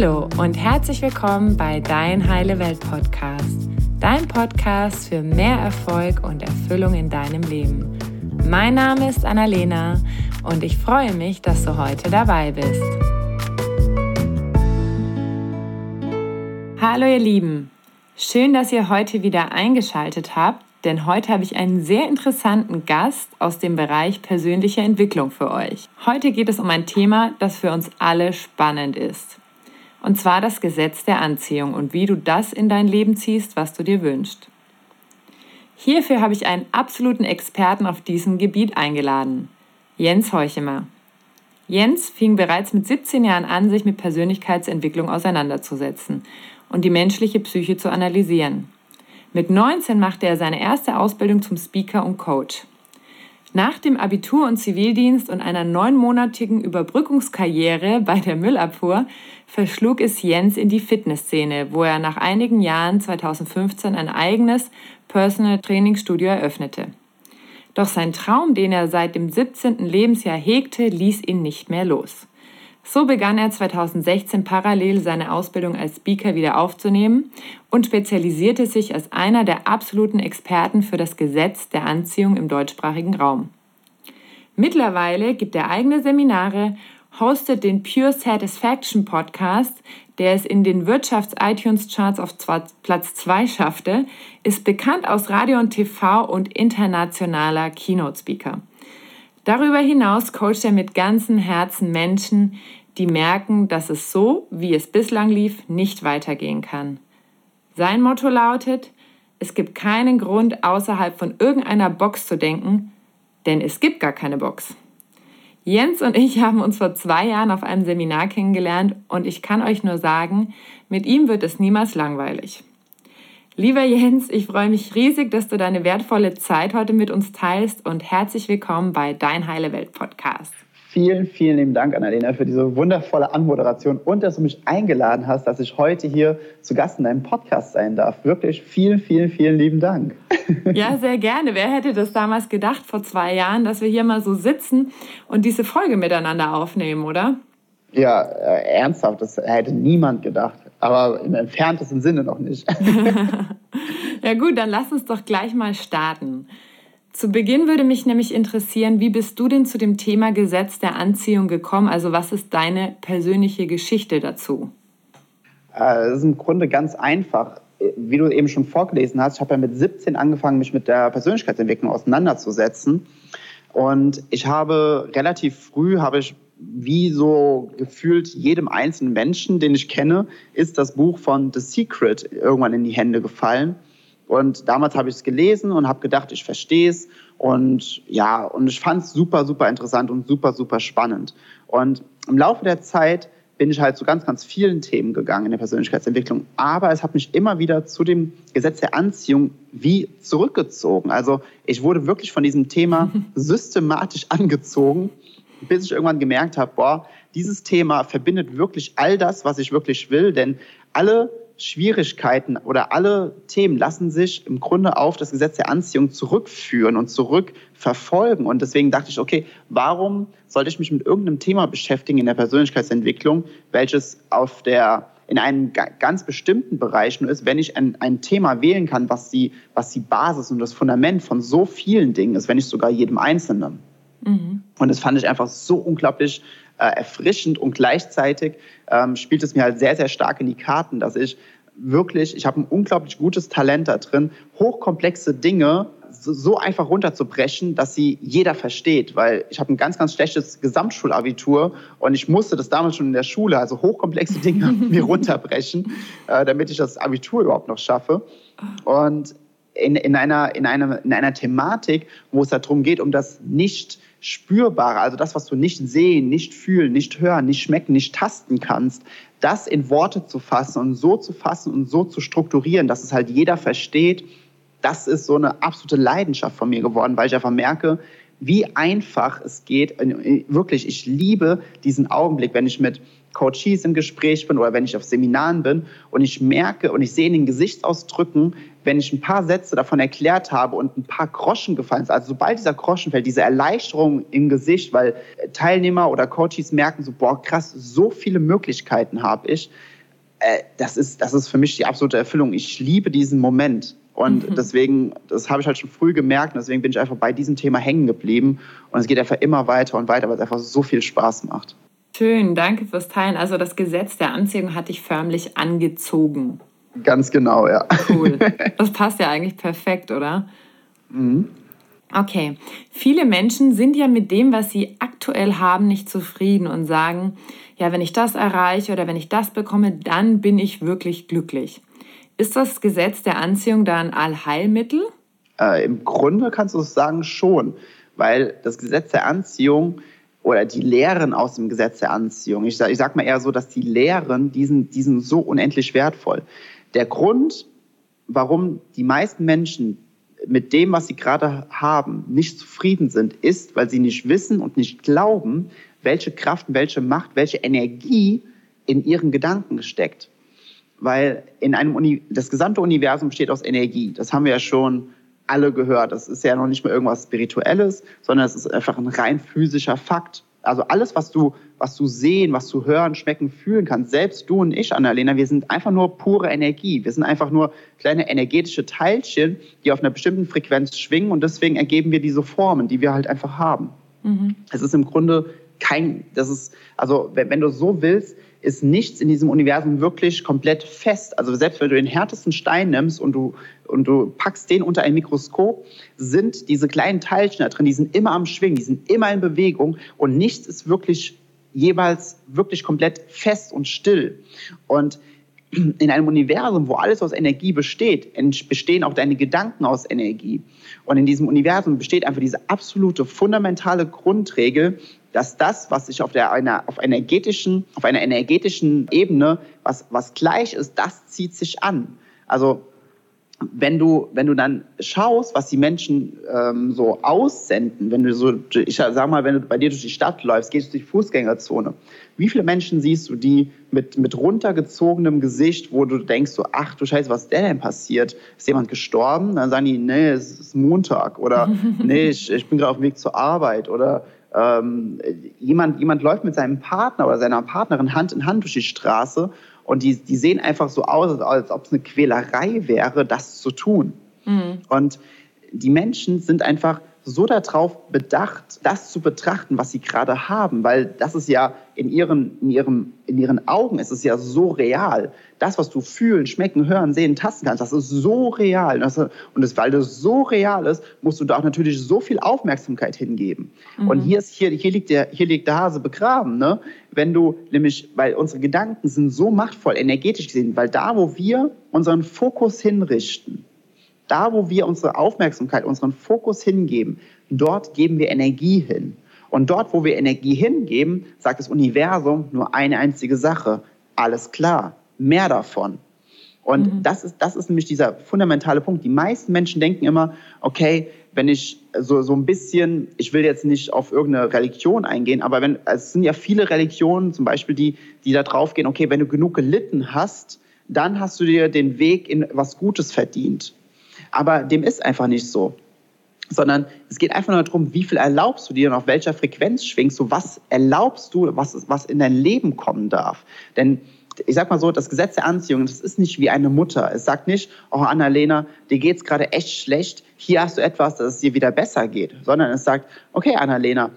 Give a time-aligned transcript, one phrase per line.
[0.00, 3.68] Hallo und herzlich willkommen bei Dein Heile Welt Podcast,
[4.00, 7.98] dein Podcast für mehr Erfolg und Erfüllung in deinem Leben.
[8.48, 10.00] Mein Name ist Annalena
[10.42, 12.82] und ich freue mich, dass du heute dabei bist.
[16.80, 17.70] Hallo ihr Lieben,
[18.16, 23.28] schön, dass ihr heute wieder eingeschaltet habt, denn heute habe ich einen sehr interessanten Gast
[23.38, 25.90] aus dem Bereich persönliche Entwicklung für euch.
[26.06, 29.36] Heute geht es um ein Thema, das für uns alle spannend ist.
[30.02, 33.72] Und zwar das Gesetz der Anziehung und wie du das in dein Leben ziehst, was
[33.74, 34.48] du dir wünschst.
[35.76, 39.48] Hierfür habe ich einen absoluten Experten auf diesem Gebiet eingeladen,
[39.96, 40.86] Jens Heuchemer.
[41.68, 46.24] Jens fing bereits mit 17 Jahren an, sich mit Persönlichkeitsentwicklung auseinanderzusetzen
[46.68, 48.68] und die menschliche Psyche zu analysieren.
[49.32, 52.64] Mit 19 machte er seine erste Ausbildung zum Speaker und Coach.
[53.52, 59.06] Nach dem Abitur und Zivildienst und einer neunmonatigen Überbrückungskarriere bei der Müllabfuhr
[59.48, 64.70] verschlug es Jens in die Fitnessszene, wo er nach einigen Jahren 2015 ein eigenes
[65.08, 66.88] Personal Training Studio eröffnete.
[67.74, 69.78] Doch sein Traum, den er seit dem 17.
[69.78, 72.28] Lebensjahr hegte, ließ ihn nicht mehr los.
[72.92, 77.30] So begann er 2016 parallel seine Ausbildung als Speaker wieder aufzunehmen
[77.70, 83.14] und spezialisierte sich als einer der absoluten Experten für das Gesetz der Anziehung im deutschsprachigen
[83.14, 83.50] Raum.
[84.56, 86.76] Mittlerweile gibt er eigene Seminare,
[87.20, 89.80] hostet den Pure Satisfaction Podcast,
[90.18, 92.34] der es in den Wirtschafts-iTunes-Charts auf
[92.82, 94.04] Platz 2 schaffte,
[94.42, 98.62] ist bekannt aus Radio und TV und internationaler Keynote-Speaker.
[99.44, 102.58] Darüber hinaus coacht er mit ganzem Herzen Menschen,
[102.98, 106.98] die merken, dass es so, wie es bislang lief, nicht weitergehen kann.
[107.76, 108.92] Sein Motto lautet,
[109.38, 112.92] es gibt keinen Grund, außerhalb von irgendeiner Box zu denken,
[113.46, 114.76] denn es gibt gar keine Box.
[115.64, 119.62] Jens und ich haben uns vor zwei Jahren auf einem Seminar kennengelernt und ich kann
[119.62, 120.54] euch nur sagen,
[120.88, 122.64] mit ihm wird es niemals langweilig.
[123.56, 127.84] Lieber Jens, ich freue mich riesig, dass du deine wertvolle Zeit heute mit uns teilst
[127.84, 130.54] und herzlich willkommen bei Dein Heile Welt Podcast.
[130.92, 135.46] Vielen, vielen lieben Dank, Annalena, für diese wundervolle Anmoderation und dass du mich eingeladen hast,
[135.46, 138.24] dass ich heute hier zu Gast in deinem Podcast sein darf.
[138.24, 140.16] Wirklich vielen, vielen, vielen lieben Dank.
[140.74, 141.54] Ja, sehr gerne.
[141.54, 144.90] Wer hätte das damals gedacht vor zwei Jahren, dass wir hier mal so sitzen
[145.28, 147.36] und diese Folge miteinander aufnehmen, oder?
[147.92, 150.58] Ja, äh, ernsthaft, das hätte niemand gedacht.
[150.80, 152.66] Aber im entferntesten Sinne noch nicht.
[154.24, 156.48] ja gut, dann lass uns doch gleich mal starten.
[157.12, 160.96] Zu Beginn würde mich nämlich interessieren, wie bist du denn zu dem Thema Gesetz der
[160.96, 161.88] Anziehung gekommen?
[161.88, 164.70] Also was ist deine persönliche Geschichte dazu?
[165.78, 167.60] Äh, ist im Grunde ganz einfach.
[167.96, 171.10] Wie du eben schon vorgelesen hast, ich habe ja mit 17 angefangen, mich mit der
[171.10, 173.06] Persönlichkeitsentwicklung auseinanderzusetzen.
[173.72, 179.88] Und ich habe relativ früh, habe ich wie so gefühlt jedem einzelnen Menschen, den ich
[179.88, 183.76] kenne, ist das Buch von The Secret irgendwann in die Hände gefallen.
[184.30, 187.08] Und damals habe ich es gelesen und habe gedacht, ich verstehe es.
[187.36, 191.34] Und ja, und ich fand es super, super interessant und super, super spannend.
[191.66, 195.50] Und im Laufe der Zeit bin ich halt zu ganz, ganz vielen Themen gegangen in
[195.50, 196.46] der Persönlichkeitsentwicklung.
[196.56, 201.10] Aber es hat mich immer wieder zu dem Gesetz der Anziehung wie zurückgezogen.
[201.10, 205.10] Also ich wurde wirklich von diesem Thema systematisch angezogen,
[205.68, 210.08] bis ich irgendwann gemerkt habe, boah, dieses Thema verbindet wirklich all das, was ich wirklich
[210.12, 210.32] will.
[210.32, 210.56] Denn
[210.92, 211.32] alle
[211.62, 217.08] Schwierigkeiten oder alle Themen lassen sich im Grunde auf das Gesetz der Anziehung zurückführen und
[217.08, 218.46] zurückverfolgen.
[218.46, 222.34] Und deswegen dachte ich, okay, warum sollte ich mich mit irgendeinem Thema beschäftigen in der
[222.34, 228.20] Persönlichkeitsentwicklung, welches auf der in einem ganz bestimmten Bereich nur ist, wenn ich ein, ein
[228.20, 232.34] Thema wählen kann, was die, was die Basis und das Fundament von so vielen Dingen
[232.34, 233.78] ist, wenn nicht sogar jedem Einzelnen.
[234.22, 234.62] Mhm.
[234.78, 236.42] Und das fand ich einfach so unglaublich
[236.80, 238.54] äh, erfrischend und gleichzeitig
[238.90, 241.36] ähm, spielt es mir halt sehr, sehr stark in die Karten, dass ich
[241.76, 247.94] wirklich, ich habe ein unglaublich gutes Talent da drin, hochkomplexe Dinge so einfach runterzubrechen, dass
[247.94, 252.68] sie jeder versteht, weil ich habe ein ganz, ganz schlechtes Gesamtschulabitur und ich musste das
[252.68, 255.92] damals schon in der Schule, also hochkomplexe Dinge mir runterbrechen,
[256.26, 258.22] äh, damit ich das Abitur überhaupt noch schaffe.
[258.84, 259.34] Und
[259.80, 263.98] in, in, einer, in, einer, in einer Thematik, wo es darum geht, um das nicht
[264.20, 268.60] Spürbare, also das, was du nicht sehen, nicht fühlen, nicht hören, nicht schmecken, nicht tasten
[268.60, 269.02] kannst,
[269.40, 273.12] das in Worte zu fassen und so zu fassen und so zu strukturieren, dass es
[273.12, 274.24] halt jeder versteht,
[274.82, 277.98] das ist so eine absolute Leidenschaft von mir geworden, weil ich einfach merke,
[278.40, 279.96] wie einfach es geht.
[280.48, 283.00] Wirklich, ich liebe diesen Augenblick, wenn ich mit
[283.32, 287.12] Coaches im Gespräch bin oder wenn ich auf Seminaren bin und ich merke und ich
[287.12, 288.54] sehe in den Gesichtsausdrücken,
[288.84, 292.28] wenn ich ein paar Sätze davon erklärt habe und ein paar Groschen gefallen sind, also
[292.28, 295.14] sobald dieser Groschen fällt, diese Erleichterung im Gesicht, weil
[295.52, 299.70] Teilnehmer oder Coaches merken so, boah, krass, so viele Möglichkeiten habe ich,
[300.40, 302.52] äh, das, ist, das ist für mich die absolute Erfüllung.
[302.52, 303.94] Ich liebe diesen Moment.
[304.14, 304.54] Und mhm.
[304.54, 307.56] deswegen, das habe ich halt schon früh gemerkt, und deswegen bin ich einfach bei diesem
[307.56, 308.58] Thema hängen geblieben.
[308.90, 311.76] Und es geht einfach immer weiter und weiter, weil es einfach so viel Spaß macht.
[312.16, 313.36] Schön, danke fürs Teilen.
[313.36, 316.60] Also das Gesetz der Anziehung hat dich förmlich angezogen.
[317.04, 317.86] Ganz genau, ja.
[318.08, 318.38] Cool.
[318.76, 320.48] Das passt ja eigentlich perfekt, oder?
[321.08, 321.48] Mhm.
[322.12, 322.56] Okay.
[322.90, 327.36] Viele Menschen sind ja mit dem, was sie aktuell haben, nicht zufrieden und sagen,
[327.76, 331.80] ja, wenn ich das erreiche oder wenn ich das bekomme, dann bin ich wirklich glücklich.
[332.36, 335.02] Ist das Gesetz der Anziehung da ein Allheilmittel?
[335.60, 337.74] Äh, Im Grunde kannst du es sagen schon,
[338.16, 340.00] weil das Gesetz der Anziehung
[340.42, 343.50] oder die Lehren aus dem Gesetz der Anziehung, ich sage ich sag mal eher so,
[343.50, 346.42] dass die Lehren, die sind, die sind so unendlich wertvoll.
[346.94, 347.66] Der Grund,
[348.26, 349.98] warum die meisten Menschen
[350.46, 354.76] mit dem, was sie gerade haben, nicht zufrieden sind, ist, weil sie nicht wissen und
[354.76, 355.70] nicht glauben,
[356.02, 358.42] welche Kraft, welche Macht, welche Energie
[358.86, 360.30] in ihren Gedanken steckt.
[360.98, 364.12] Weil in einem Uni das gesamte Universum besteht aus Energie.
[364.12, 365.10] Das haben wir ja schon
[365.50, 366.12] alle gehört.
[366.12, 369.96] Das ist ja noch nicht mehr irgendwas Spirituelles, sondern es ist einfach ein rein physischer
[369.96, 370.44] Fakt.
[370.62, 374.60] Also alles, was du, was du sehen, was du hören, schmecken, fühlen kannst, selbst du
[374.60, 377.02] und ich, Annalena, wir sind einfach nur pure Energie.
[377.04, 381.76] Wir sind einfach nur kleine energetische Teilchen, die auf einer bestimmten Frequenz schwingen und deswegen
[381.76, 383.90] ergeben wir diese Formen, die wir halt einfach haben.
[384.22, 384.54] Mhm.
[384.70, 389.20] Es ist im Grunde kein, das ist, also wenn, wenn du so willst, ist nichts
[389.20, 391.38] in diesem Universum wirklich komplett fest.
[391.38, 393.54] Also selbst wenn du den härtesten Stein nimmst und du,
[393.86, 395.86] und du packst den unter ein Mikroskop,
[396.16, 399.40] sind diese kleinen Teilchen da drin, die sind immer am Schwingen, die sind immer in
[399.40, 401.38] Bewegung und nichts ist wirklich
[401.72, 404.40] jeweils wirklich komplett fest und still.
[404.86, 405.18] Und
[405.70, 408.32] in einem Universum, wo alles aus Energie besteht,
[408.68, 410.62] bestehen auch deine Gedanken aus Energie.
[411.04, 414.98] Und in diesem Universum besteht einfach diese absolute fundamentale Grundregel,
[415.32, 420.34] dass das, was sich auf, der, einer, auf, energetischen, auf einer energetischen Ebene, was, was
[420.34, 422.18] gleich ist, das zieht sich an.
[422.46, 422.82] Also
[423.72, 428.54] wenn du, wenn du dann schaust, was die Menschen ähm, so aussenden, wenn du so,
[428.74, 431.10] ich sag mal, wenn du bei dir durch die Stadt läufst, gehst du durch die
[431.10, 431.92] Fußgängerzone,
[432.38, 436.94] wie viele Menschen siehst du, die mit, mit runtergezogenem Gesicht, wo du denkst so, ach
[436.94, 438.34] du Scheiße, was ist denn passiert?
[438.56, 439.56] Ist jemand gestorben?
[439.56, 441.70] Dann sagen die, nee, es ist Montag oder
[442.02, 444.24] nee, ich, ich bin gerade auf dem Weg zur Arbeit oder
[444.54, 445.20] ähm,
[445.58, 449.50] jemand, jemand läuft mit seinem Partner oder seiner Partnerin Hand in Hand durch die Straße
[449.84, 453.70] und die, die sehen einfach so aus, als ob es eine Quälerei wäre, das zu
[453.70, 454.12] tun.
[454.44, 454.80] Mhm.
[454.88, 455.18] Und
[455.72, 461.06] die Menschen sind einfach so darauf bedacht, das zu betrachten, was sie gerade haben, weil
[461.06, 465.32] das ist ja in ihren, in, ihrem, in ihren Augen ist es ja so real.
[465.60, 468.96] Das, was du fühlen, schmecken, hören, sehen, tasten kannst, das ist so real.
[468.96, 472.18] Und, das, und das, weil das so real ist, musst du da auch natürlich so
[472.18, 473.70] viel Aufmerksamkeit hingeben.
[473.98, 474.08] Mhm.
[474.08, 476.58] Und hier, ist, hier, hier, liegt der, hier liegt der Hase begraben.
[476.58, 476.80] Ne?
[477.12, 481.70] Wenn du nämlich, weil unsere Gedanken sind so machtvoll, energetisch gesehen, weil da, wo wir
[481.92, 483.64] unseren Fokus hinrichten,
[484.28, 487.20] da, wo wir unsere Aufmerksamkeit, unseren Fokus hingeben,
[487.50, 489.16] dort geben wir Energie hin.
[489.50, 493.82] Und dort, wo wir Energie hingeben, sagt das Universum nur eine einzige Sache.
[494.14, 495.98] Alles klar, mehr davon.
[496.62, 497.02] Und mhm.
[497.02, 499.04] das, ist, das ist nämlich dieser fundamentale Punkt.
[499.04, 503.64] Die meisten Menschen denken immer, okay, wenn ich so, so ein bisschen, ich will jetzt
[503.64, 507.96] nicht auf irgendeine Religion eingehen, aber wenn, es sind ja viele Religionen zum Beispiel, die,
[508.24, 511.98] die da drauf gehen, okay, wenn du genug gelitten hast, dann hast du dir den
[511.98, 513.74] Weg in was Gutes verdient.
[514.32, 515.74] Aber dem ist einfach nicht so.
[516.48, 519.84] Sondern es geht einfach nur darum, wie viel erlaubst du dir und auf welcher Frequenz
[519.84, 523.44] schwingst du, was erlaubst du, was, was in dein Leben kommen darf.
[523.76, 524.00] Denn
[524.46, 527.10] ich sag mal so, das Gesetz der Anziehung, das ist nicht wie eine Mutter.
[527.14, 531.34] Es sagt nicht, oh Annalena, dir geht's gerade echt schlecht, hier hast du etwas, dass
[531.34, 532.34] es dir wieder besser geht.
[532.42, 534.10] Sondern es sagt, okay Annalena,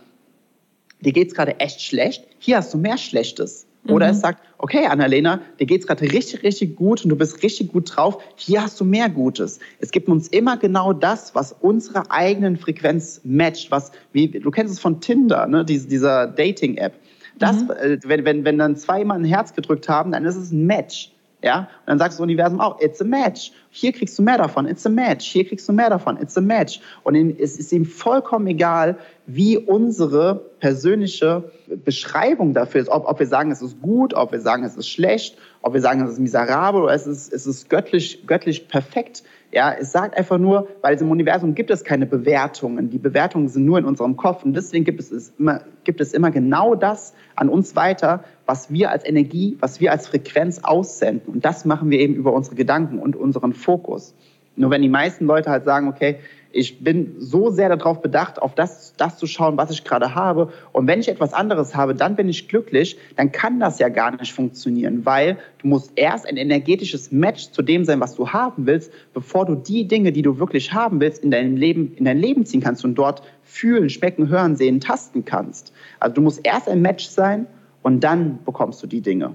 [1.01, 3.67] dir geht's gerade echt schlecht, hier hast du mehr Schlechtes.
[3.89, 4.11] Oder mhm.
[4.13, 7.93] es sagt, okay, Annalena, dir geht's gerade richtig, richtig gut und du bist richtig gut
[7.93, 8.23] drauf.
[8.35, 9.59] Hier hast du mehr Gutes.
[9.79, 13.71] Es gibt uns immer genau das, was unserer eigenen Frequenz matcht.
[13.71, 15.65] Was, wie, du kennst es von Tinder, ne?
[15.65, 16.93] Dies, dieser Dating-App.
[17.39, 17.71] Das, mhm.
[17.71, 20.65] äh, wenn, wenn, wenn dann zwei mal ein Herz gedrückt haben, dann ist es ein
[20.65, 21.13] Match.
[21.43, 21.59] Ja?
[21.59, 23.51] Und dann sagt das Universum auch, it's a match.
[23.69, 25.25] Hier kriegst du mehr davon, it's a match.
[25.25, 26.79] Hier kriegst du mehr davon, it's a match.
[27.03, 31.51] Und es ist ihm vollkommen egal, wie unsere persönliche
[31.83, 34.87] Beschreibung dafür ist, ob, ob wir sagen, es ist gut, ob wir sagen, es ist
[34.87, 39.23] schlecht, ob wir sagen, es ist miserabel oder es ist, es ist göttlich, göttlich perfekt.
[39.53, 42.89] Ja, es sagt einfach nur, weil im Universum gibt es keine Bewertungen.
[42.89, 46.31] Die Bewertungen sind nur in unserem Kopf und deswegen gibt es immer, gibt es immer
[46.31, 51.33] genau das an uns weiter, was wir als Energie, was wir als Frequenz aussenden.
[51.33, 54.13] Und das machen wir eben über unsere Gedanken und unseren Fokus.
[54.57, 56.17] Nur wenn die meisten Leute halt sagen, okay,
[56.53, 60.53] ich bin so sehr darauf bedacht, auf das, das zu schauen, was ich gerade habe.
[60.71, 62.97] Und wenn ich etwas anderes habe, dann bin ich glücklich.
[63.15, 67.63] Dann kann das ja gar nicht funktionieren, weil du musst erst ein energetisches Match zu
[67.63, 71.23] dem sein, was du haben willst, bevor du die Dinge, die du wirklich haben willst,
[71.23, 75.25] in dein Leben, in dein Leben ziehen kannst und dort fühlen, schmecken, hören, sehen, tasten
[75.25, 75.73] kannst.
[75.99, 77.47] Also du musst erst ein Match sein
[77.81, 79.33] und dann bekommst du die Dinge.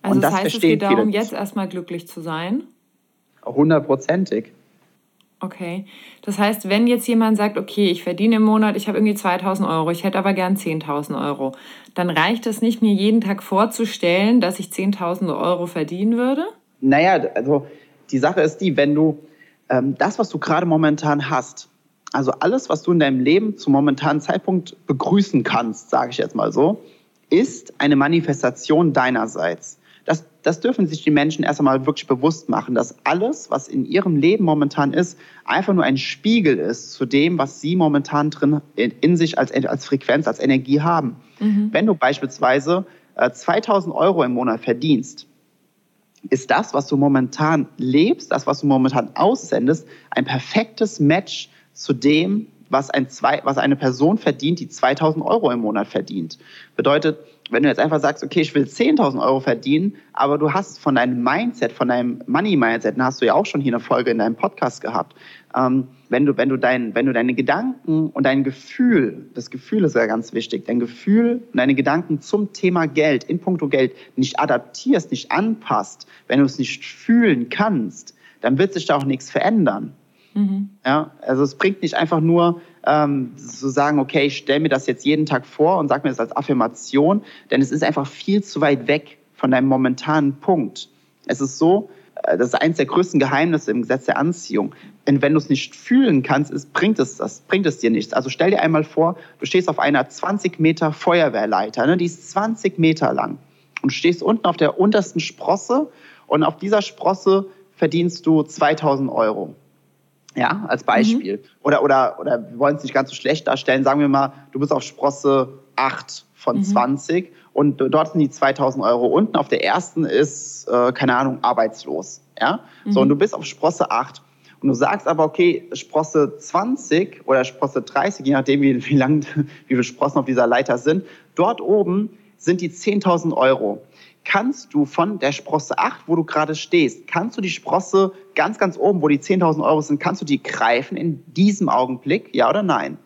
[0.00, 2.64] Also und das, das heißt, es geht darum, jetzt erstmal glücklich zu sein?
[3.44, 4.52] Hundertprozentig.
[5.40, 5.84] Okay.
[6.22, 9.68] Das heißt, wenn jetzt jemand sagt, okay, ich verdiene im Monat, ich habe irgendwie 2000
[9.68, 11.52] Euro, ich hätte aber gern 10.000 Euro,
[11.94, 16.46] dann reicht es nicht, mir jeden Tag vorzustellen, dass ich 10.000 Euro verdienen würde?
[16.80, 17.66] Naja, also
[18.10, 19.18] die Sache ist die, wenn du
[19.68, 21.68] ähm, das, was du gerade momentan hast,
[22.12, 26.34] also alles, was du in deinem Leben zum momentanen Zeitpunkt begrüßen kannst, sage ich jetzt
[26.34, 26.80] mal so,
[27.28, 29.78] ist eine Manifestation deinerseits
[30.44, 34.16] das, dürfen sich die Menschen erst einmal wirklich bewusst machen, dass alles, was in ihrem
[34.16, 38.92] Leben momentan ist, einfach nur ein Spiegel ist zu dem, was sie momentan drin in,
[39.00, 41.16] in sich als, als Frequenz, als Energie haben.
[41.40, 41.70] Mhm.
[41.72, 42.84] Wenn du beispielsweise
[43.16, 45.26] äh, 2000 Euro im Monat verdienst,
[46.28, 51.94] ist das, was du momentan lebst, das, was du momentan aussendest, ein perfektes Match zu
[51.94, 56.38] dem, was, ein zwei, was eine Person verdient, die 2000 Euro im Monat verdient.
[56.76, 57.18] Bedeutet,
[57.50, 60.94] wenn du jetzt einfach sagst, okay, ich will 10.000 Euro verdienen, aber du hast von
[60.94, 64.34] deinem Mindset, von deinem Money-Mindset, hast du ja auch schon hier eine Folge in deinem
[64.34, 65.14] Podcast gehabt,
[65.54, 69.84] ähm, wenn, du, wenn, du dein, wenn du deine Gedanken und dein Gefühl, das Gefühl
[69.84, 73.92] ist ja ganz wichtig, dein Gefühl und deine Gedanken zum Thema Geld, in puncto Geld,
[74.16, 79.04] nicht adaptierst, nicht anpasst, wenn du es nicht fühlen kannst, dann wird sich da auch
[79.04, 79.92] nichts verändern.
[80.34, 80.70] Mhm.
[80.84, 84.86] Ja, also es bringt nicht einfach nur ähm, zu sagen, okay, ich stelle mir das
[84.86, 88.42] jetzt jeden Tag vor und sage mir das als Affirmation, denn es ist einfach viel
[88.42, 90.88] zu weit weg von deinem momentanen Punkt.
[91.26, 91.90] Es ist so,
[92.22, 94.74] äh, das ist eines der größten Geheimnisse im Gesetz der Anziehung.
[95.08, 98.12] Und wenn du es nicht fühlen kannst, ist, bringt, es das, bringt es dir nichts.
[98.12, 102.30] Also stell dir einmal vor, du stehst auf einer 20 Meter Feuerwehrleiter, ne, die ist
[102.30, 103.38] 20 Meter lang
[103.82, 105.88] und stehst unten auf der untersten Sprosse
[106.26, 109.54] und auf dieser Sprosse verdienst du 2000 Euro.
[110.36, 111.36] Ja, als Beispiel.
[111.36, 111.42] Mhm.
[111.62, 113.84] Oder, oder, oder wir wollen es nicht ganz so schlecht darstellen.
[113.84, 116.64] Sagen wir mal, du bist auf Sprosse 8 von mhm.
[116.64, 119.06] 20 und dort sind die 2000 Euro.
[119.06, 122.20] Unten auf der ersten ist, äh, keine Ahnung, arbeitslos.
[122.40, 122.60] Ja?
[122.84, 122.92] Mhm.
[122.92, 124.22] So, und du bist auf Sprosse 8.
[124.60, 129.24] Und du sagst aber, okay, Sprosse 20 oder Sprosse 30, je nachdem, wie, wie lang,
[129.36, 133.82] wie viele Sprossen auf dieser Leiter sind, dort oben sind die 10.000 Euro
[134.24, 138.58] kannst du von der Sprosse 8, wo du gerade stehst, kannst du die Sprosse ganz,
[138.58, 142.48] ganz oben, wo die 10.000 Euro sind, kannst du die greifen in diesem Augenblick, ja
[142.48, 142.98] oder nein?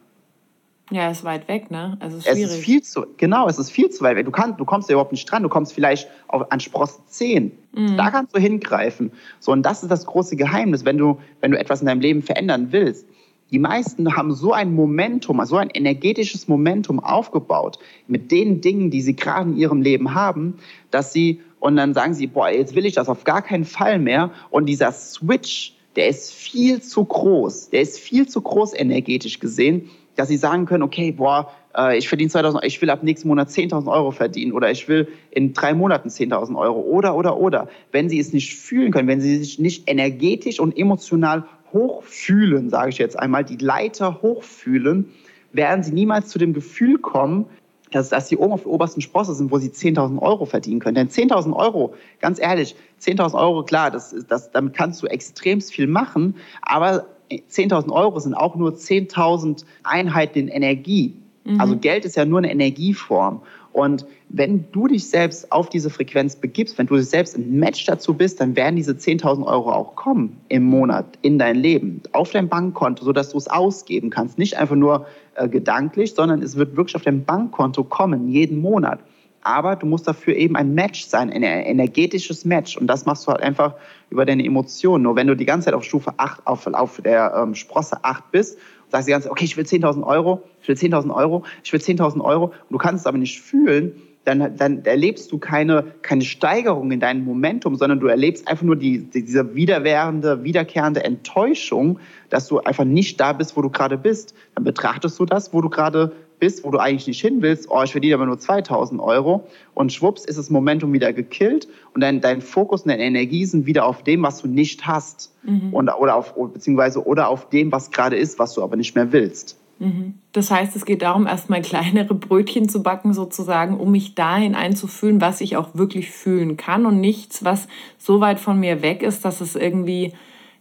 [0.91, 1.99] Ja, ist weit weg, ne?
[2.01, 2.45] Also ist schwierig.
[2.45, 4.25] Es ist viel zu, genau, es ist viel zu weit weg.
[4.25, 5.43] Du, kannst, du kommst ja überhaupt nicht dran.
[5.43, 7.53] Du kommst vielleicht auf, an Sprosse 10.
[7.73, 7.97] Mhm.
[7.99, 9.13] Da kannst du hingreifen.
[9.39, 12.23] So, und das ist das große Geheimnis, wenn du, wenn du etwas in deinem Leben
[12.23, 13.07] verändern willst.
[13.51, 19.01] Die meisten haben so ein Momentum, so ein energetisches Momentum aufgebaut mit den Dingen, die
[19.01, 20.59] sie gerade in ihrem Leben haben,
[20.91, 23.99] dass sie, und dann sagen sie, boah, jetzt will ich das auf gar keinen Fall
[23.99, 24.31] mehr.
[24.51, 29.89] Und dieser Switch, der ist viel zu groß, der ist viel zu groß energetisch gesehen,
[30.15, 33.49] dass sie sagen können, okay, boah, äh, ich verdiene 2000, ich will ab nächsten Monat
[33.49, 37.69] 10.000 Euro verdienen oder ich will in drei Monaten 10.000 Euro oder, oder, oder.
[37.93, 42.91] Wenn sie es nicht fühlen können, wenn sie sich nicht energetisch und emotional hochfühlen, sage
[42.91, 45.13] ich jetzt einmal, die Leiter hochfühlen,
[45.53, 47.47] werden sie niemals zu dem Gefühl kommen,
[47.91, 50.95] dass, dass sie oben auf der obersten Sprosse sind, wo sie 10.000 Euro verdienen können.
[50.95, 55.87] Denn 10.000 Euro, ganz ehrlich, 10.000 Euro, klar, das, das, damit kannst du extrem viel
[55.87, 61.15] machen, aber 10.000 Euro sind auch nur 10.000 Einheiten in Energie.
[61.45, 61.61] Mhm.
[61.61, 63.43] Also Geld ist ja nur eine Energieform.
[63.79, 68.13] Und wenn du dich selbst auf diese Frequenz begibst, wenn du selbst ein Match dazu
[68.13, 72.49] bist, dann werden diese 10.000 Euro auch kommen im Monat in dein Leben, auf dein
[72.49, 74.37] Bankkonto, sodass du es ausgeben kannst.
[74.37, 75.07] Nicht einfach nur
[75.37, 78.99] äh, gedanklich, sondern es wird wirklich auf dein Bankkonto kommen, jeden Monat.
[79.43, 82.77] Aber du musst dafür eben ein Match sein, ein energetisches Match.
[82.77, 83.75] Und das machst du halt einfach
[84.11, 85.05] über deine Emotionen.
[85.05, 88.33] Nur wenn du die ganze Zeit auf Stufe 8, auf, auf der ähm, Sprosse 8
[88.33, 91.81] bist sagst ganze Zeit, okay, ich will 10.000 Euro, ich will 10.000 Euro, ich will
[91.81, 93.93] 10.000 Euro und du kannst es aber nicht fühlen,
[94.25, 98.77] dann, dann erlebst du keine, keine Steigerung in deinem Momentum, sondern du erlebst einfach nur
[98.77, 103.97] die, die, diese wiederwährende, wiederkehrende Enttäuschung, dass du einfach nicht da bist, wo du gerade
[103.97, 104.35] bist.
[104.55, 107.83] Dann betrachtest du das, wo du gerade bist, wo du eigentlich nicht hin willst, oh,
[107.83, 112.21] ich verdiene aber nur 2000 Euro und schwupps ist das Momentum wieder gekillt und dein,
[112.21, 115.73] dein Fokus und deine Energie sind wieder auf dem, was du nicht hast mhm.
[115.73, 119.13] und, oder auf, beziehungsweise oder auf dem, was gerade ist, was du aber nicht mehr
[119.13, 119.59] willst.
[119.79, 120.15] Mhm.
[120.33, 125.21] Das heißt, es geht darum, erstmal kleinere Brötchen zu backen, sozusagen, um mich dahin einzufühlen,
[125.21, 129.25] was ich auch wirklich fühlen kann und nichts, was so weit von mir weg ist,
[129.25, 130.13] dass es irgendwie,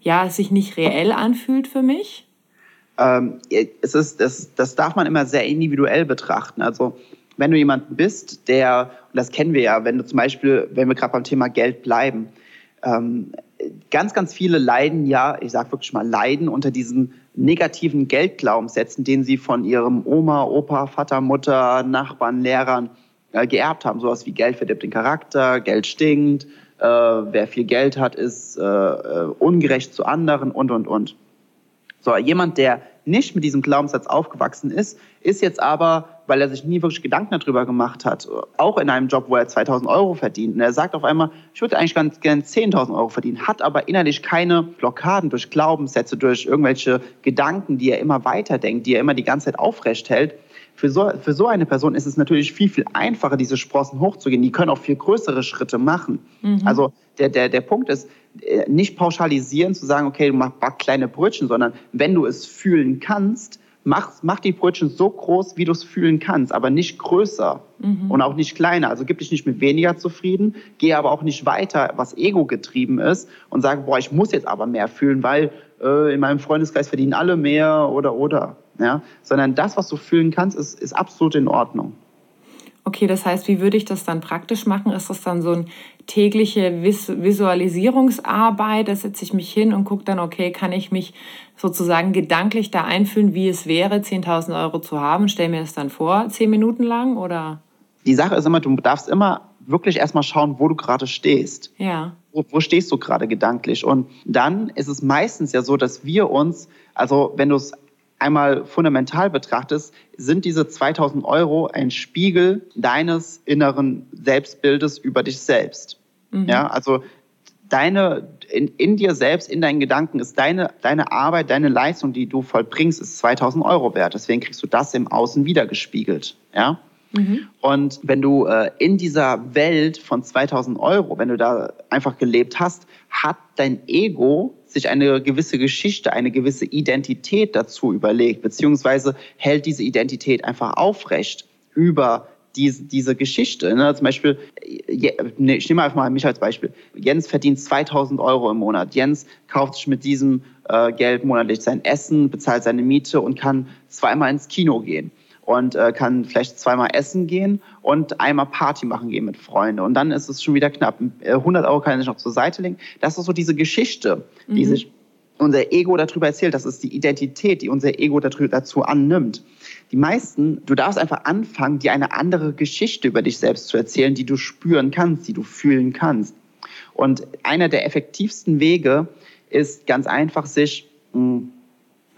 [0.01, 2.26] ja, sich nicht reell anfühlt für mich.
[2.97, 3.39] Ähm,
[3.81, 6.61] es ist, das, das darf man immer sehr individuell betrachten.
[6.61, 6.97] Also,
[7.37, 10.87] wenn du jemand bist, der, und das kennen wir ja, wenn du zum Beispiel, wenn
[10.87, 12.29] wir gerade beim Thema Geld bleiben,
[12.83, 13.31] ähm,
[13.91, 19.23] ganz, ganz viele leiden ja, ich sage wirklich mal, leiden unter diesen negativen Geldglaubenssätzen, den
[19.23, 22.89] sie von ihrem Oma, Opa, Vater, Mutter, Nachbarn, Lehrern
[23.31, 23.99] äh, geerbt haben.
[23.99, 26.45] Sowas wie Geld verdirbt den Charakter, Geld stinkt,
[26.79, 31.15] äh, wer viel Geld hat, ist äh, äh ungerecht zu anderen und, und, und.
[32.07, 36.63] So, jemand, der nicht mit diesem Glaubenssatz aufgewachsen ist, ist jetzt aber, weil er sich
[36.63, 40.55] nie wirklich Gedanken darüber gemacht hat, auch in einem Job, wo er 2000 Euro verdient.
[40.55, 43.89] Und er sagt auf einmal, ich würde eigentlich ganz gerne 10.000 Euro verdienen, hat aber
[43.89, 49.13] innerlich keine Blockaden durch Glaubenssätze, durch irgendwelche Gedanken, die er immer weiterdenkt, die er immer
[49.13, 50.35] die ganze Zeit aufrecht hält.
[50.75, 54.41] Für so, für so eine Person ist es natürlich viel, viel einfacher, diese Sprossen hochzugehen.
[54.41, 56.19] Die können auch viel größere Schritte machen.
[56.41, 56.61] Mhm.
[56.63, 58.09] Also der, der, der Punkt ist,
[58.41, 62.45] äh, nicht pauschalisieren, zu sagen, okay, du machst back kleine Brötchen, sondern wenn du es
[62.45, 66.99] fühlen kannst, mach, mach die Brötchen so groß, wie du es fühlen kannst, aber nicht
[66.99, 68.11] größer mhm.
[68.11, 68.89] und auch nicht kleiner.
[68.89, 72.99] Also gib dich nicht mit weniger zufrieden, geh aber auch nicht weiter, was ego getrieben
[72.99, 76.89] ist und sag, boah, ich muss jetzt aber mehr fühlen, weil äh, in meinem Freundeskreis
[76.89, 78.57] verdienen alle mehr oder oder.
[78.77, 79.01] Ja?
[79.23, 81.93] Sondern das, was du fühlen kannst, ist, ist absolut in Ordnung.
[82.83, 84.93] Okay, das heißt, wie würde ich das dann praktisch machen?
[84.93, 85.65] Ist das dann so eine
[86.07, 88.87] tägliche Vis Visualisierungsarbeit?
[88.87, 91.13] Da setze ich mich hin und gucke dann, okay, kann ich mich
[91.55, 95.29] sozusagen gedanklich da einfühlen, wie es wäre, 10.000 Euro zu haben?
[95.29, 97.61] Stell mir das dann vor, zehn Minuten lang oder?
[98.05, 101.73] Die Sache ist immer, du darfst immer wirklich erstmal schauen, wo du gerade stehst.
[101.77, 102.15] Ja.
[102.31, 103.85] Wo, wo stehst du gerade gedanklich?
[103.85, 107.73] Und dann ist es meistens ja so, dass wir uns, also wenn du es
[108.19, 115.99] einmal fundamental betrachtest, sind diese 2000 Euro ein Spiegel deines inneren Selbstbildes über dich selbst.
[116.31, 116.49] Mhm.
[116.49, 117.03] Ja, also
[117.69, 122.27] deine, in, in dir selbst, in deinen Gedanken ist deine, deine Arbeit, deine Leistung, die
[122.27, 124.13] du vollbringst, ist 2000 Euro wert.
[124.13, 126.35] Deswegen kriegst du das im Außen wiedergespiegelt.
[126.53, 126.79] Ja.
[127.11, 127.47] Mhm.
[127.61, 132.59] Und wenn du äh, in dieser Welt von 2000 Euro, wenn du da einfach gelebt
[132.59, 139.65] hast, hat dein Ego sich eine gewisse Geschichte, eine gewisse Identität dazu überlegt, beziehungsweise hält
[139.65, 143.73] diese Identität einfach aufrecht über diese, diese Geschichte.
[143.75, 143.93] Ne?
[143.95, 144.37] Zum Beispiel,
[145.37, 146.71] ne, ich nehme einfach mal mich als Beispiel.
[146.95, 148.95] Jens verdient 2000 Euro im Monat.
[148.95, 153.67] Jens kauft sich mit diesem äh, Geld monatlich sein Essen, bezahlt seine Miete und kann
[153.87, 155.11] zweimal ins Kino gehen
[155.47, 159.79] und äh, kann vielleicht zweimal essen gehen und einmal Party machen gehen mit Freunden.
[159.79, 160.99] Und dann ist es schon wieder knapp.
[161.25, 162.75] 100 äh, Euro kann sich noch zur Seite legen.
[162.99, 164.69] Das ist so diese Geschichte, die mhm.
[164.69, 164.91] sich
[165.37, 166.53] unser Ego darüber erzählt.
[166.53, 169.41] Das ist die Identität, die unser Ego dazu annimmt.
[169.93, 174.15] Die meisten, du darfst einfach anfangen, dir eine andere Geschichte über dich selbst zu erzählen,
[174.15, 176.35] die du spüren kannst, die du fühlen kannst.
[176.93, 179.07] Und einer der effektivsten Wege
[179.49, 181.51] ist ganz einfach, sich mh, hm,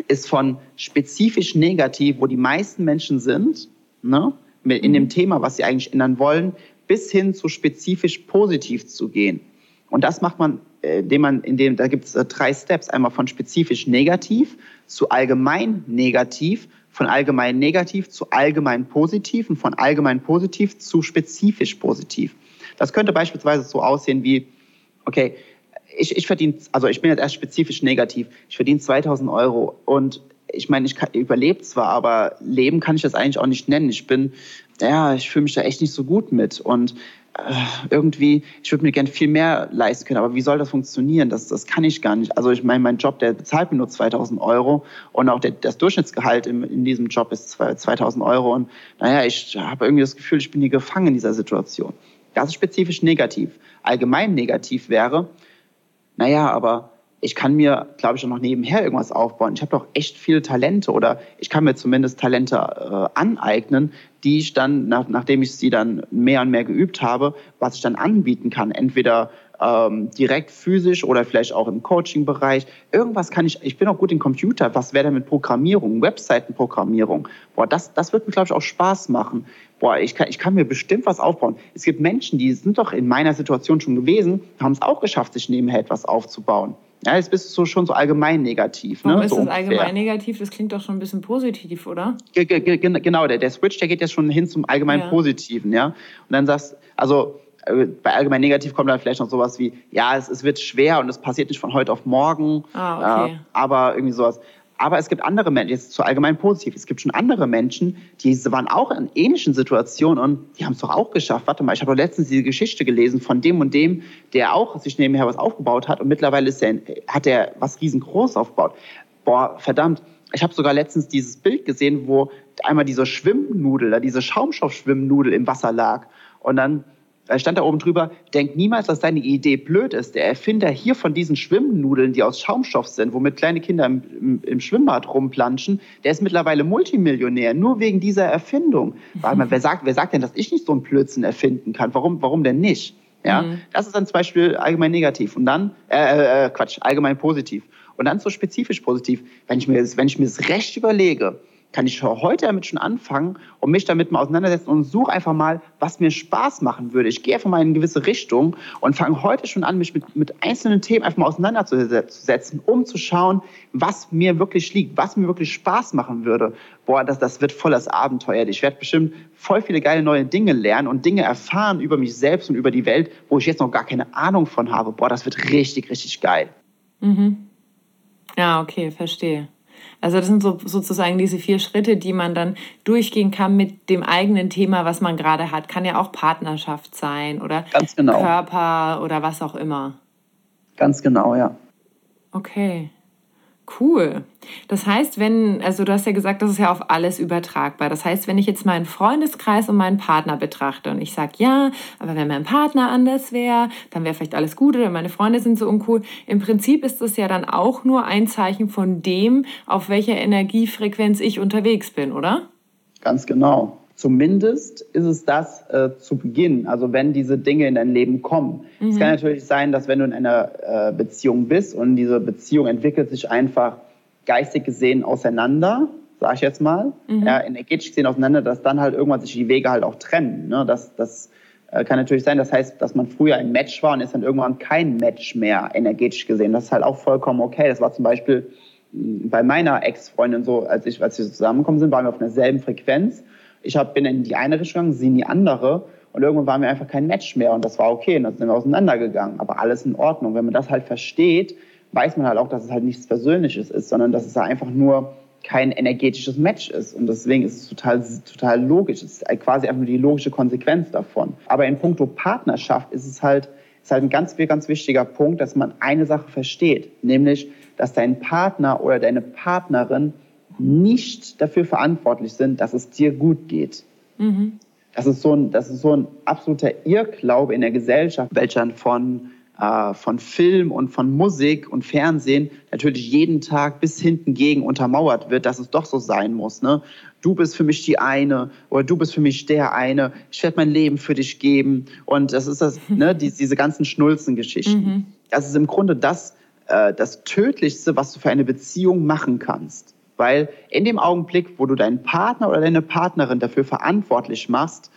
[0.09, 3.69] ist von spezifisch negativ, wo die meisten Menschen sind,
[4.01, 4.33] ne,
[4.65, 5.09] in dem mhm.
[5.09, 6.53] Thema, was sie eigentlich ändern wollen,
[6.87, 9.39] bis hin zu spezifisch positiv zu gehen.
[9.89, 12.89] Und das macht man, äh, indem man, indem, da gibt es äh, drei Steps.
[12.89, 19.73] Einmal von spezifisch negativ zu allgemein negativ, von allgemein negativ zu allgemein positiv und von
[19.75, 22.35] allgemein positiv zu spezifisch positiv.
[22.77, 24.47] Das könnte beispielsweise so aussehen wie,
[25.05, 25.35] okay,
[25.99, 30.21] ich, ich verdiene, also ich bin jetzt erst spezifisch negativ, ich verdiene 2000 Euro und
[30.51, 33.89] ich meine, ich überlebe zwar, aber leben kann ich das eigentlich auch nicht nennen.
[33.89, 34.33] Ich bin,
[34.81, 36.95] ja, ich fühle mich da echt nicht so gut mit und
[37.37, 37.53] äh,
[37.91, 41.29] irgendwie, ich würde mir gern viel mehr leisten können, aber wie soll das funktionieren?
[41.29, 42.35] Das, das kann ich gar nicht.
[42.35, 45.77] Also ich meine, mein Job, der bezahlt mir nur 2000 Euro und auch der, das
[45.77, 50.39] Durchschnittsgehalt in, in diesem Job ist 2000 Euro und naja, ich habe irgendwie das Gefühl,
[50.39, 51.93] ich bin hier gefangen in dieser Situation.
[52.33, 53.51] Das ist spezifisch negativ.
[53.83, 55.29] Allgemein negativ wäre,
[56.19, 59.53] naja, aber ich kann mir, glaube ich, auch noch nebenher irgendwas aufbauen.
[59.53, 63.93] Ich habe doch echt viele Talente oder ich kann mir zumindest Talente äh, aneignen,
[64.25, 67.81] die ich dann, nach, nachdem ich sie dann mehr und mehr geübt habe, was ich
[67.81, 68.71] dann anbieten kann.
[68.71, 72.65] Entweder ähm, direkt physisch oder vielleicht auch im Coaching-Bereich.
[72.91, 74.73] Irgendwas kann ich, ich bin auch gut in Computer.
[74.75, 77.27] Was wäre denn mit Programmierung, Webseitenprogrammierung?
[77.55, 79.45] Boah, das, das wird mir, glaube ich, auch Spaß machen.
[79.79, 81.55] Boah, ich kann, ich kann mir bestimmt was aufbauen.
[81.73, 85.33] Es gibt Menschen, die sind doch in meiner Situation schon gewesen, haben es auch geschafft,
[85.33, 86.75] sich nebenher etwas aufzubauen.
[87.05, 89.05] Ja, jetzt bist du so, schon so allgemein negativ.
[89.05, 89.25] Warum ne?
[89.25, 90.39] ist so das allgemein negativ?
[90.39, 92.17] Das klingt doch schon ein bisschen positiv, oder?
[92.33, 95.07] Ge genau, der, der Switch, der geht jetzt schon hin zum allgemein ja.
[95.07, 95.87] Positiven, ja.
[95.87, 95.95] Und
[96.29, 100.43] dann sagst also bei allgemein negativ kommt dann vielleicht noch sowas wie, ja, es, es
[100.43, 103.33] wird schwer und es passiert nicht von heute auf morgen, ah, okay.
[103.33, 104.39] äh, aber irgendwie sowas.
[104.77, 108.33] Aber es gibt andere Menschen, jetzt zu allgemein positiv, es gibt schon andere Menschen, die
[108.45, 111.47] waren auch in ähnlichen Situationen und die haben es doch auch geschafft.
[111.47, 114.79] Warte mal, ich habe doch letztens diese Geschichte gelesen von dem und dem, der auch
[114.79, 116.75] sich nebenher was aufgebaut hat und mittlerweile ist er,
[117.07, 118.73] hat er was riesengroß aufgebaut.
[119.25, 120.01] Boah, verdammt.
[120.31, 122.31] Ich habe sogar letztens dieses Bild gesehen, wo
[122.63, 126.07] einmal diese Schwimmnudel, diese Schaumstoffschwimmnudel im Wasser lag.
[126.39, 126.85] Und dann
[127.37, 130.15] stand da oben drüber, denk niemals, dass deine Idee blöd ist.
[130.15, 134.41] Der Erfinder hier von diesen Schwimmnudeln, die aus Schaumstoff sind, womit kleine Kinder im, im,
[134.43, 138.95] im Schwimmbad rumplanschen, der ist mittlerweile Multimillionär, nur wegen dieser Erfindung.
[139.15, 141.93] Warte mal, wer sagt, wer sagt denn, dass ich nicht so einen Blödsinn erfinden kann?
[141.93, 142.95] Warum, warum denn nicht?
[143.23, 143.59] Ja, mhm.
[143.73, 147.63] das ist dann zum Beispiel allgemein negativ und dann, äh, äh, Quatsch, allgemein positiv.
[147.97, 151.85] Und dann so spezifisch positiv, wenn ich mir wenn ich mir das recht überlege, kann
[151.85, 155.99] ich heute damit schon anfangen und mich damit mal auseinandersetzen und suche einfach mal, was
[155.99, 157.09] mir Spaß machen würde.
[157.09, 160.15] Ich gehe einfach mal in eine gewisse Richtung und fange heute schon an, mich mit,
[160.15, 165.27] mit einzelnen Themen einfach mal auseinanderzusetzen, um zu schauen, was mir wirklich liegt, was mir
[165.27, 166.53] wirklich Spaß machen würde.
[166.87, 168.47] Boah, das, das wird voll das Abenteuer.
[168.47, 172.49] Ich werde bestimmt voll viele geile neue Dinge lernen und Dinge erfahren über mich selbst
[172.49, 174.91] und über die Welt, wo ich jetzt noch gar keine Ahnung von habe.
[174.91, 176.49] Boah, das wird richtig, richtig geil.
[176.99, 177.47] Mhm.
[178.37, 179.49] Ja, okay, verstehe.
[180.01, 184.03] Also das sind so, sozusagen diese vier Schritte, die man dann durchgehen kann mit dem
[184.03, 185.67] eigenen Thema, was man gerade hat.
[185.67, 188.19] Kann ja auch Partnerschaft sein oder genau.
[188.19, 189.95] Körper oder was auch immer.
[190.77, 191.55] Ganz genau, ja.
[192.31, 192.89] Okay.
[193.79, 194.23] Cool.
[194.67, 197.89] Das heißt, wenn, also du hast ja gesagt, das ist ja auf alles übertragbar.
[197.89, 201.71] Das heißt, wenn ich jetzt meinen Freundeskreis und meinen Partner betrachte und ich sage, ja,
[201.99, 205.57] aber wenn mein Partner anders wäre, dann wäre vielleicht alles gut oder meine Freunde sind
[205.57, 206.01] so uncool.
[206.25, 211.19] Im Prinzip ist das ja dann auch nur ein Zeichen von dem, auf welcher Energiefrequenz
[211.19, 212.49] ich unterwegs bin, oder?
[213.01, 213.78] Ganz genau.
[213.99, 218.61] Zumindest ist es das äh, zu Beginn, also wenn diese Dinge in dein Leben kommen.
[218.79, 218.91] Mhm.
[218.91, 222.67] Es kann natürlich sein, dass wenn du in einer äh, Beziehung bist und diese Beziehung
[222.67, 223.75] entwickelt sich einfach
[224.25, 225.89] geistig gesehen auseinander,
[226.21, 227.27] sag ich jetzt mal, mhm.
[227.27, 230.47] ja, energetisch gesehen auseinander, dass dann halt irgendwann sich die Wege halt auch trennen.
[230.47, 230.63] Ne?
[230.65, 231.29] Das, das
[231.69, 234.23] äh, kann natürlich sein, das heißt, dass man früher ein Match war und ist dann
[234.23, 236.53] irgendwann kein Match mehr energetisch gesehen.
[236.53, 237.67] Das ist halt auch vollkommen okay.
[237.67, 238.49] Das war zum Beispiel
[238.93, 242.59] hm, bei meiner Ex-Freundin so, als, ich, als wir zusammengekommen sind, waren wir auf derselben
[242.59, 243.25] Frequenz.
[243.61, 245.85] Ich hab, bin in die eine Richtung gegangen, sie in die andere.
[246.11, 248.47] Und irgendwann waren wir einfach kein Match mehr und das war okay und dann sind
[248.47, 249.39] wir auseinandergegangen.
[249.39, 250.33] Aber alles in Ordnung.
[250.33, 251.55] Wenn man das halt versteht,
[251.91, 255.13] weiß man halt auch, dass es halt nichts Persönliches ist, sondern dass es einfach nur
[255.43, 256.93] kein energetisches Match ist.
[256.93, 259.03] Und deswegen ist es total, total logisch.
[259.03, 261.33] Es ist halt quasi einfach nur die logische Konsequenz davon.
[261.47, 263.49] Aber in puncto Partnerschaft ist es halt,
[263.81, 267.03] ist halt ein ganz, ganz wichtiger Punkt, dass man eine Sache versteht.
[267.03, 270.13] Nämlich, dass dein Partner oder deine Partnerin
[270.59, 273.83] nicht dafür verantwortlich sind, dass es dir gut geht.
[274.17, 274.59] Mhm.
[274.93, 279.31] Das, ist so ein, das ist so ein absoluter Irrglaube in der Gesellschaft, welcher von,
[279.59, 285.29] äh, von Film und von Musik und Fernsehen natürlich jeden Tag bis hinten gegen untermauert
[285.29, 286.61] wird, dass es doch so sein muss.
[286.61, 286.81] Ne?
[287.21, 290.11] Du bist für mich die eine oder du bist für mich der eine.
[290.31, 291.85] Ich werde mein Leben für dich geben.
[292.05, 294.83] Und das ist das, ne, die, diese ganzen Schnulzengeschichten.
[294.83, 295.05] Mhm.
[295.29, 296.35] Das ist im Grunde das,
[296.67, 299.93] äh, das Tödlichste, was du für eine Beziehung machen kannst.
[300.19, 304.91] Weil in dem Augenblick, wo du deinen Partner oder deine Partnerin dafür verantwortlich machst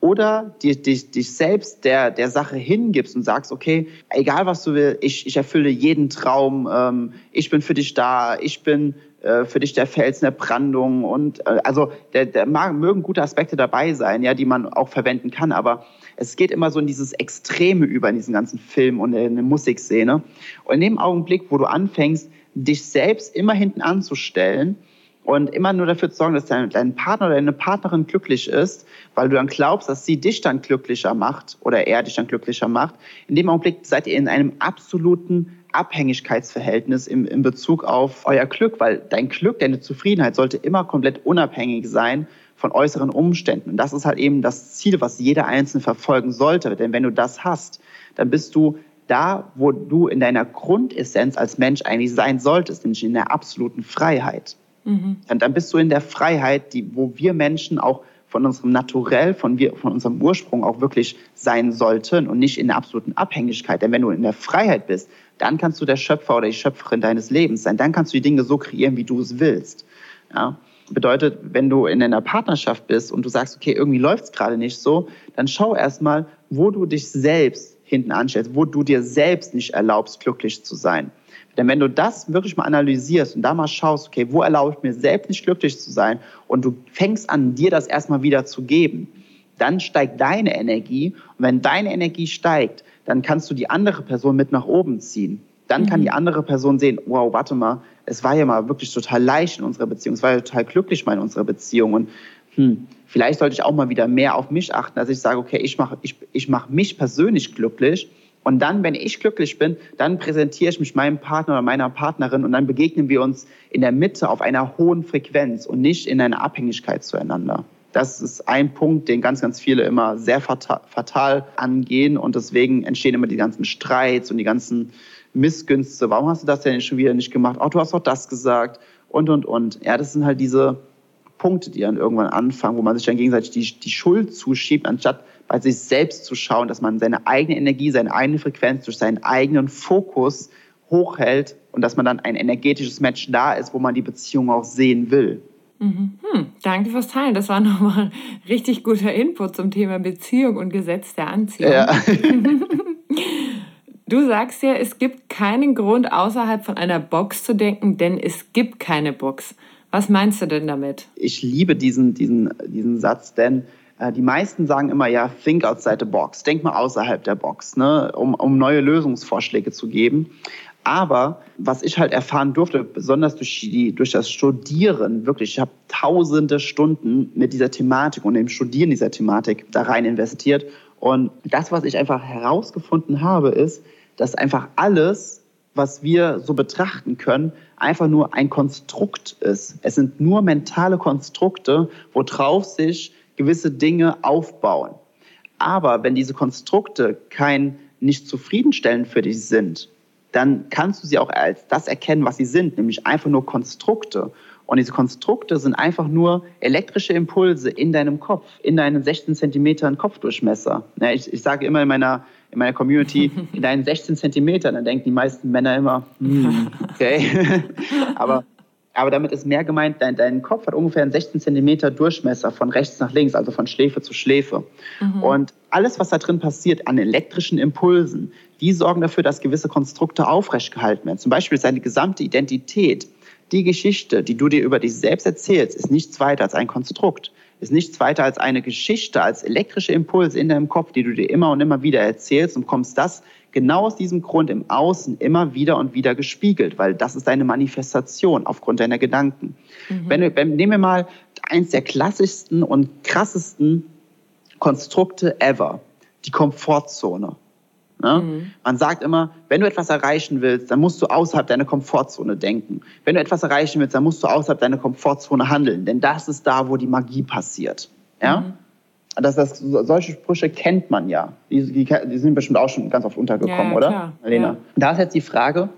[0.00, 4.74] oder dich, dich, dich selbst der, der Sache hingibst und sagst, okay, egal was du
[4.74, 9.46] willst, ich, ich erfülle jeden Traum, ähm, ich bin für dich da, ich bin äh,
[9.46, 13.56] für dich der Felsen der Brandung und äh, also der, der mag, mögen gute Aspekte
[13.56, 15.86] dabei sein, ja, die man auch verwenden kann, aber
[16.16, 19.44] es geht immer so in dieses Extreme über in diesen ganzen Film und in der
[19.44, 20.22] Musikszene.
[20.64, 24.76] Und in dem Augenblick, wo du anfängst, dich selbst immer hinten anzustellen
[25.24, 28.86] und immer nur dafür zu sorgen, dass dein, dein Partner oder deine Partnerin glücklich ist,
[29.14, 32.68] weil du dann glaubst, dass sie dich dann glücklicher macht oder er dich dann glücklicher
[32.68, 32.94] macht.
[33.28, 38.80] In dem Augenblick seid ihr in einem absoluten Abhängigkeitsverhältnis im, in Bezug auf euer Glück,
[38.80, 43.70] weil dein Glück, deine Zufriedenheit sollte immer komplett unabhängig sein von äußeren Umständen.
[43.70, 46.74] Und das ist halt eben das Ziel, was jeder Einzelne verfolgen sollte.
[46.74, 47.82] Denn wenn du das hast,
[48.14, 53.04] dann bist du da, wo du in deiner Grundessenz als Mensch eigentlich sein solltest, nämlich
[53.04, 54.56] in der absoluten Freiheit.
[54.84, 55.16] Mhm.
[55.28, 59.34] Und dann bist du in der Freiheit, die, wo wir Menschen auch von unserem Naturell,
[59.34, 63.82] von, wir, von unserem Ursprung auch wirklich sein sollten und nicht in der absoluten Abhängigkeit.
[63.82, 67.00] Denn wenn du in der Freiheit bist, dann kannst du der Schöpfer oder die Schöpferin
[67.00, 67.76] deines Lebens sein.
[67.76, 69.86] Dann kannst du die Dinge so kreieren, wie du es willst.
[70.34, 70.58] Ja?
[70.90, 74.56] Bedeutet, wenn du in einer Partnerschaft bist und du sagst, okay, irgendwie läuft es gerade
[74.56, 79.54] nicht so, dann schau erstmal, wo du dich selbst hinten anstellst, wo du dir selbst
[79.54, 81.10] nicht erlaubst, glücklich zu sein.
[81.56, 84.82] Denn wenn du das wirklich mal analysierst und da mal schaust, okay, wo erlaube ich
[84.82, 86.18] mir selbst nicht glücklich zu sein
[86.48, 89.08] und du fängst an, dir das erstmal wieder zu geben,
[89.56, 91.14] dann steigt deine Energie.
[91.38, 95.40] Und wenn deine Energie steigt, dann kannst du die andere Person mit nach oben ziehen.
[95.68, 95.86] Dann mhm.
[95.86, 99.58] kann die andere Person sehen, wow, warte mal, es war ja mal wirklich total leicht
[99.58, 101.94] in unserer Beziehung, es war ja total glücklich mal in unserer Beziehung.
[101.94, 102.08] Und
[102.54, 105.58] hm, vielleicht sollte ich auch mal wieder mehr auf mich achten, dass ich sage, okay,
[105.58, 108.10] ich mache ich, ich mach mich persönlich glücklich.
[108.44, 112.44] Und dann, wenn ich glücklich bin, dann präsentiere ich mich meinem Partner oder meiner Partnerin
[112.44, 116.20] und dann begegnen wir uns in der Mitte auf einer hohen Frequenz und nicht in
[116.20, 117.64] einer Abhängigkeit zueinander.
[117.90, 123.14] Das ist ein Punkt, den ganz, ganz viele immer sehr fatal, angehen und deswegen entstehen
[123.14, 124.92] immer die ganzen Streits und die ganzen
[125.34, 126.08] Missgünste.
[126.10, 127.58] Warum hast du das denn schon wieder nicht gemacht?
[127.60, 129.84] Oh, du hast doch das gesagt und, und, und.
[129.84, 130.78] Ja, das sind halt diese
[131.38, 135.24] Punkte, die dann irgendwann anfangen, wo man sich dann gegenseitig die, die Schuld zuschiebt, anstatt
[135.48, 139.22] bei sich selbst zu schauen, dass man seine eigene Energie, seine eigene Frequenz durch seinen
[139.22, 140.50] eigenen Fokus
[140.90, 144.64] hochhält und dass man dann ein energetisches Match da ist, wo man die Beziehung auch
[144.64, 145.42] sehen will.
[145.78, 146.18] Mhm.
[146.32, 147.34] Hm, danke fürs Teilen.
[147.34, 148.10] Das war nochmal
[148.48, 151.72] richtig guter Input zum Thema Beziehung und Gesetz der Anziehung.
[151.72, 151.94] Ja.
[154.08, 158.52] Du sagst ja, es gibt keinen Grund, außerhalb von einer Box zu denken, denn es
[158.52, 159.56] gibt keine Box.
[159.96, 161.08] Was meinst du denn damit?
[161.14, 163.64] Ich liebe diesen, diesen, diesen Satz, denn
[163.98, 167.78] äh, die meisten sagen immer, ja, think outside the box, denk mal außerhalb der Box,
[167.78, 170.28] ne, um, um neue Lösungsvorschläge zu geben.
[170.84, 175.70] Aber was ich halt erfahren durfte, besonders durch, die, durch das Studieren, wirklich, ich habe
[175.88, 180.66] tausende Stunden mit dieser Thematik und dem Studieren dieser Thematik da rein investiert.
[181.00, 183.82] Und das, was ich einfach herausgefunden habe, ist,
[184.16, 185.42] dass einfach alles,
[185.74, 189.76] was wir so betrachten können, einfach nur ein Konstrukt ist.
[189.82, 194.94] Es sind nur mentale Konstrukte, worauf sich gewisse Dinge aufbauen.
[195.58, 199.88] Aber wenn diese Konstrukte kein nicht zufriedenstellend für dich sind,
[200.32, 204.32] dann kannst du sie auch als das erkennen, was sie sind, nämlich einfach nur Konstrukte.
[204.66, 209.96] Und diese Konstrukte sind einfach nur elektrische Impulse in deinem Kopf, in deinen 16 Zentimetern
[209.96, 210.84] Kopfdurchmesser.
[211.00, 215.04] Ich, ich sage immer in meiner, in meiner Community, in deinen 16 Zentimetern, dann denken
[215.04, 217.62] die meisten Männer immer, hm, okay.
[218.16, 218.44] aber,
[218.94, 222.70] aber damit ist mehr gemeint, dein, dein Kopf hat ungefähr einen 16 Zentimeter Durchmesser von
[222.70, 224.64] rechts nach links, also von Schläfe zu Schläfe.
[225.00, 225.22] Mhm.
[225.22, 230.26] Und alles, was da drin passiert an elektrischen Impulsen, die sorgen dafür, dass gewisse Konstrukte
[230.26, 231.18] aufrecht gehalten werden.
[231.18, 233.06] Zum Beispiel seine gesamte Identität
[233.52, 237.30] die Geschichte, die du dir über dich selbst erzählst, ist nichts weiter als ein Konstrukt,
[237.60, 241.30] ist nichts weiter als eine Geschichte, als elektrische Impulse in deinem Kopf, die du dir
[241.30, 245.54] immer und immer wieder erzählst und kommst das genau aus diesem Grund im Außen immer
[245.54, 249.56] wieder und wieder gespiegelt, weil das ist deine Manifestation aufgrund deiner Gedanken.
[249.88, 250.04] Mhm.
[250.08, 251.08] Wenn, wenn, nehmen wir mal
[251.48, 253.86] eins der klassischsten und krassesten
[254.58, 255.80] Konstrukte ever,
[256.26, 257.36] die Komfortzone.
[258.02, 258.20] Ne?
[258.22, 258.50] Mhm.
[258.64, 262.82] Man sagt immer, wenn du etwas erreichen willst, dann musst du außerhalb deiner Komfortzone denken.
[263.04, 266.46] Wenn du etwas erreichen willst, dann musst du außerhalb deiner Komfortzone handeln, denn das ist
[266.46, 267.88] da, wo die Magie passiert.
[268.20, 268.40] Ja?
[268.40, 268.52] Mhm.
[269.16, 271.32] Das, das, solche Sprüche kennt man ja.
[271.50, 273.88] Die, die, die, sind bestimmt auch schon ganz oft untergekommen, ja, oder?
[273.88, 274.12] Klar.
[274.22, 274.46] Alena.
[274.48, 274.56] Ja.
[274.76, 275.70] Da ist jetzt die Frage,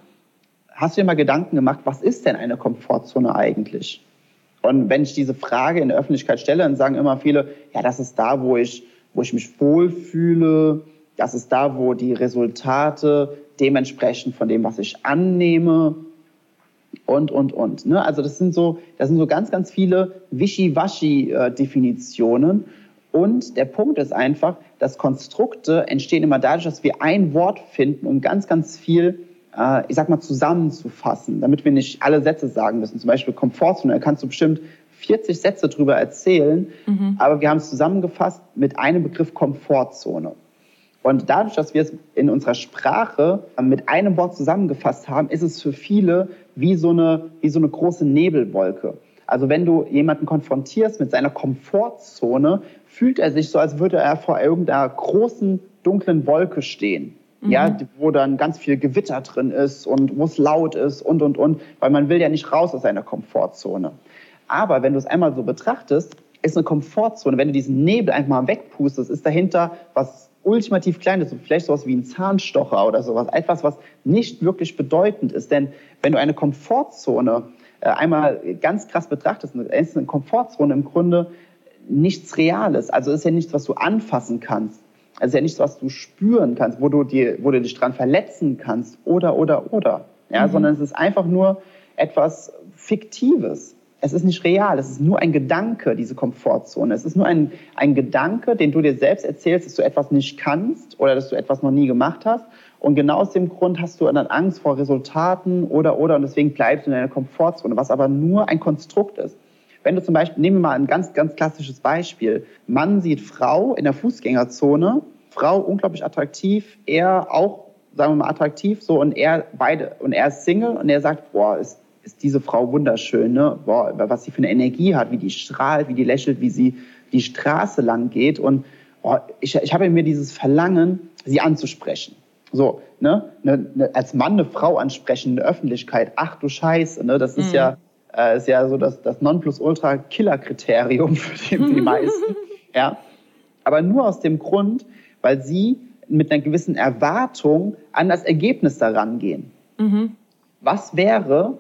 [0.73, 4.05] hast du dir mal Gedanken gemacht, was ist denn eine Komfortzone eigentlich?
[4.63, 8.01] Und wenn ich diese Frage in der Öffentlichkeit stelle, dann sagen immer viele, ja, das
[8.01, 10.83] ist da, wo ich, wo ich mich wohlfühle,
[11.19, 15.97] das ist da, wo die Resultate dementsprechend von dem, was ich annehme
[17.07, 17.87] und, und, und.
[17.87, 18.03] Ne?
[18.03, 22.65] Also das sind, so, das sind so ganz, ganz viele Wischiwaschi-Definitionen.
[23.11, 28.07] Und der Punkt ist einfach, dass Konstrukte entstehen immer dadurch, dass wir ein Wort finden,
[28.07, 29.27] um ganz, ganz viel,
[29.57, 33.01] äh, ich sag mal, zusammenzufassen, damit wir nicht alle Sätze sagen müssen.
[33.01, 34.61] Zum Beispiel Komfortzone, da kannst du bestimmt
[34.99, 37.17] 40 Sätze drüber erzählen, mhm.
[37.19, 40.37] aber wir haben es zusammengefasst mit einem Begriff Komfortzone.
[41.09, 45.63] Und dadurch, dass wir es in unserer Sprache mit einem Wort zusammengefasst haben, ist es
[45.63, 48.99] für viele wie so eine, wie so eine große Nebelwolke.
[49.27, 54.19] Also wenn du jemanden konfrontierst mit seiner Komfortzone, fühlt er sich so, als würde er
[54.19, 57.17] vor irgendeiner großen, dunklen Wolke stehen.
[57.41, 57.53] Mhm.
[57.53, 61.39] Ja, wo dann ganz viel Gewitter drin ist und wo es laut ist und, und,
[61.39, 63.93] und, weil man will ja nicht raus aus seiner Komfortzone.
[64.47, 68.29] Aber wenn du es einmal so betrachtest, ist eine Komfortzone, wenn du diesen Nebel einfach
[68.29, 73.29] mal wegpustest, ist dahinter was ultimativ klein ist, vielleicht sowas wie ein Zahnstocher oder sowas,
[73.33, 75.51] etwas, was nicht wirklich bedeutend ist.
[75.51, 75.69] Denn
[76.03, 77.45] wenn du eine Komfortzone
[77.81, 81.31] äh, einmal ganz krass betrachtest, ist eine Komfortzone im Grunde
[81.89, 82.91] nichts Reales.
[82.91, 84.81] Also ist ja nichts, was du anfassen kannst.
[85.21, 87.93] Also ist ja nichts, was du spüren kannst, wo du, dir, wo du dich dran
[87.93, 90.07] verletzen kannst oder, oder, oder.
[90.31, 90.53] Ja, mhm.
[90.53, 91.63] Sondern es ist einfach nur
[91.97, 93.75] etwas Fiktives.
[94.01, 96.95] Es ist nicht real, es ist nur ein Gedanke, diese Komfortzone.
[96.95, 100.39] Es ist nur ein, ein Gedanke, den du dir selbst erzählst, dass du etwas nicht
[100.39, 102.45] kannst oder dass du etwas noch nie gemacht hast.
[102.79, 106.55] Und genau aus dem Grund hast du dann Angst vor Resultaten oder, oder, und deswegen
[106.55, 109.37] bleibst du in deiner Komfortzone, was aber nur ein Konstrukt ist.
[109.83, 112.47] Wenn du zum Beispiel, nehmen wir mal ein ganz, ganz klassisches Beispiel.
[112.69, 118.83] Mann sieht Frau in der Fußgängerzone, Frau unglaublich attraktiv, er auch, sagen wir mal, attraktiv,
[118.83, 122.41] so, und er beide, und er ist Single und er sagt, boah, ist ist diese
[122.41, 123.59] Frau wunderschön, ne?
[123.67, 126.75] Boah, was sie für eine Energie hat, wie die strahlt, wie die lächelt, wie sie
[127.13, 128.39] die Straße lang geht.
[128.39, 128.65] Und
[129.03, 132.17] oh, ich, ich habe in mir dieses Verlangen, sie anzusprechen.
[132.51, 133.31] So, ne?
[133.43, 137.19] ne, ne als Mann eine Frau ansprechen in der Öffentlichkeit, ach du Scheiße, ne?
[137.19, 137.55] Das ist mhm.
[137.55, 137.77] ja,
[138.17, 142.37] äh, ist ja so das, das Nonplusultra-Killer-Kriterium für die, für die meisten.
[142.75, 142.97] ja.
[143.65, 144.87] Aber nur aus dem Grund,
[145.21, 145.77] weil sie
[146.09, 149.51] mit einer gewissen Erwartung an das Ergebnis daran gehen.
[149.77, 150.17] Mhm.
[150.63, 151.59] Was wäre,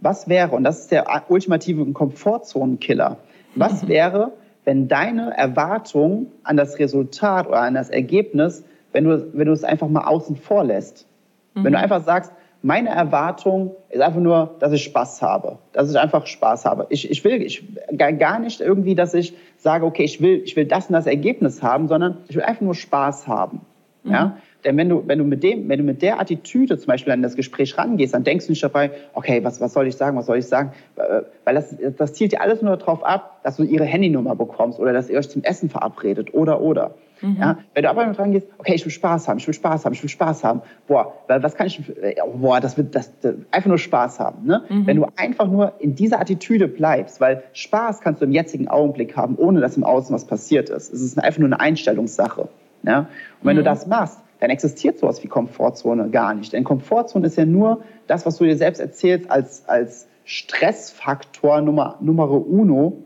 [0.00, 3.18] was wäre, und das ist der ultimative Komfortzonenkiller,
[3.54, 4.32] was wäre,
[4.64, 9.64] wenn deine Erwartung an das Resultat oder an das Ergebnis, wenn du, wenn du es
[9.64, 11.06] einfach mal außen vor lässt?
[11.54, 11.64] Mhm.
[11.64, 11.84] Wenn du mhm.
[11.84, 12.32] einfach sagst,
[12.62, 16.86] meine Erwartung ist einfach nur, dass ich Spaß habe, dass ich einfach Spaß habe.
[16.90, 17.64] Ich, ich will ich,
[17.96, 21.62] gar nicht irgendwie, dass ich sage, okay, ich will, ich will das und das Ergebnis
[21.62, 23.62] haben, sondern ich will einfach nur Spaß haben.
[24.02, 24.12] Mhm.
[24.12, 24.38] Ja?
[24.64, 27.22] Denn wenn du, wenn du mit dem, wenn du mit der Attitüde zum Beispiel an
[27.22, 30.26] das Gespräch rangehst, dann denkst du nicht dabei, okay, was, was soll ich sagen, was
[30.26, 30.72] soll ich sagen?
[30.96, 34.78] Äh, weil das, das zielt dir alles nur darauf ab, dass du ihre Handynummer bekommst
[34.78, 36.94] oder dass ihr euch zum Essen verabredet oder, oder.
[37.22, 37.36] Mhm.
[37.38, 39.92] Ja, wenn du aber mit rangehst, okay, ich will Spaß haben, ich will Spaß haben,
[39.92, 40.62] ich will Spaß haben.
[40.86, 44.46] Boah, was kann ich, äh, boah, das wird, das, das einfach nur Spaß haben.
[44.46, 44.62] Ne?
[44.68, 44.86] Mhm.
[44.86, 49.16] Wenn du einfach nur in dieser Attitüde bleibst, weil Spaß kannst du im jetzigen Augenblick
[49.16, 50.92] haben, ohne dass im Außen was passiert ist.
[50.92, 52.48] Es ist einfach nur eine Einstellungssache.
[52.82, 53.00] Ja?
[53.00, 53.06] Und
[53.42, 53.60] wenn mhm.
[53.60, 56.52] du das machst, dann existiert sowas wie Komfortzone gar nicht.
[56.52, 61.96] Denn Komfortzone ist ja nur das, was du dir selbst erzählst als, als Stressfaktor Nummer,
[62.00, 63.02] Nummer uno,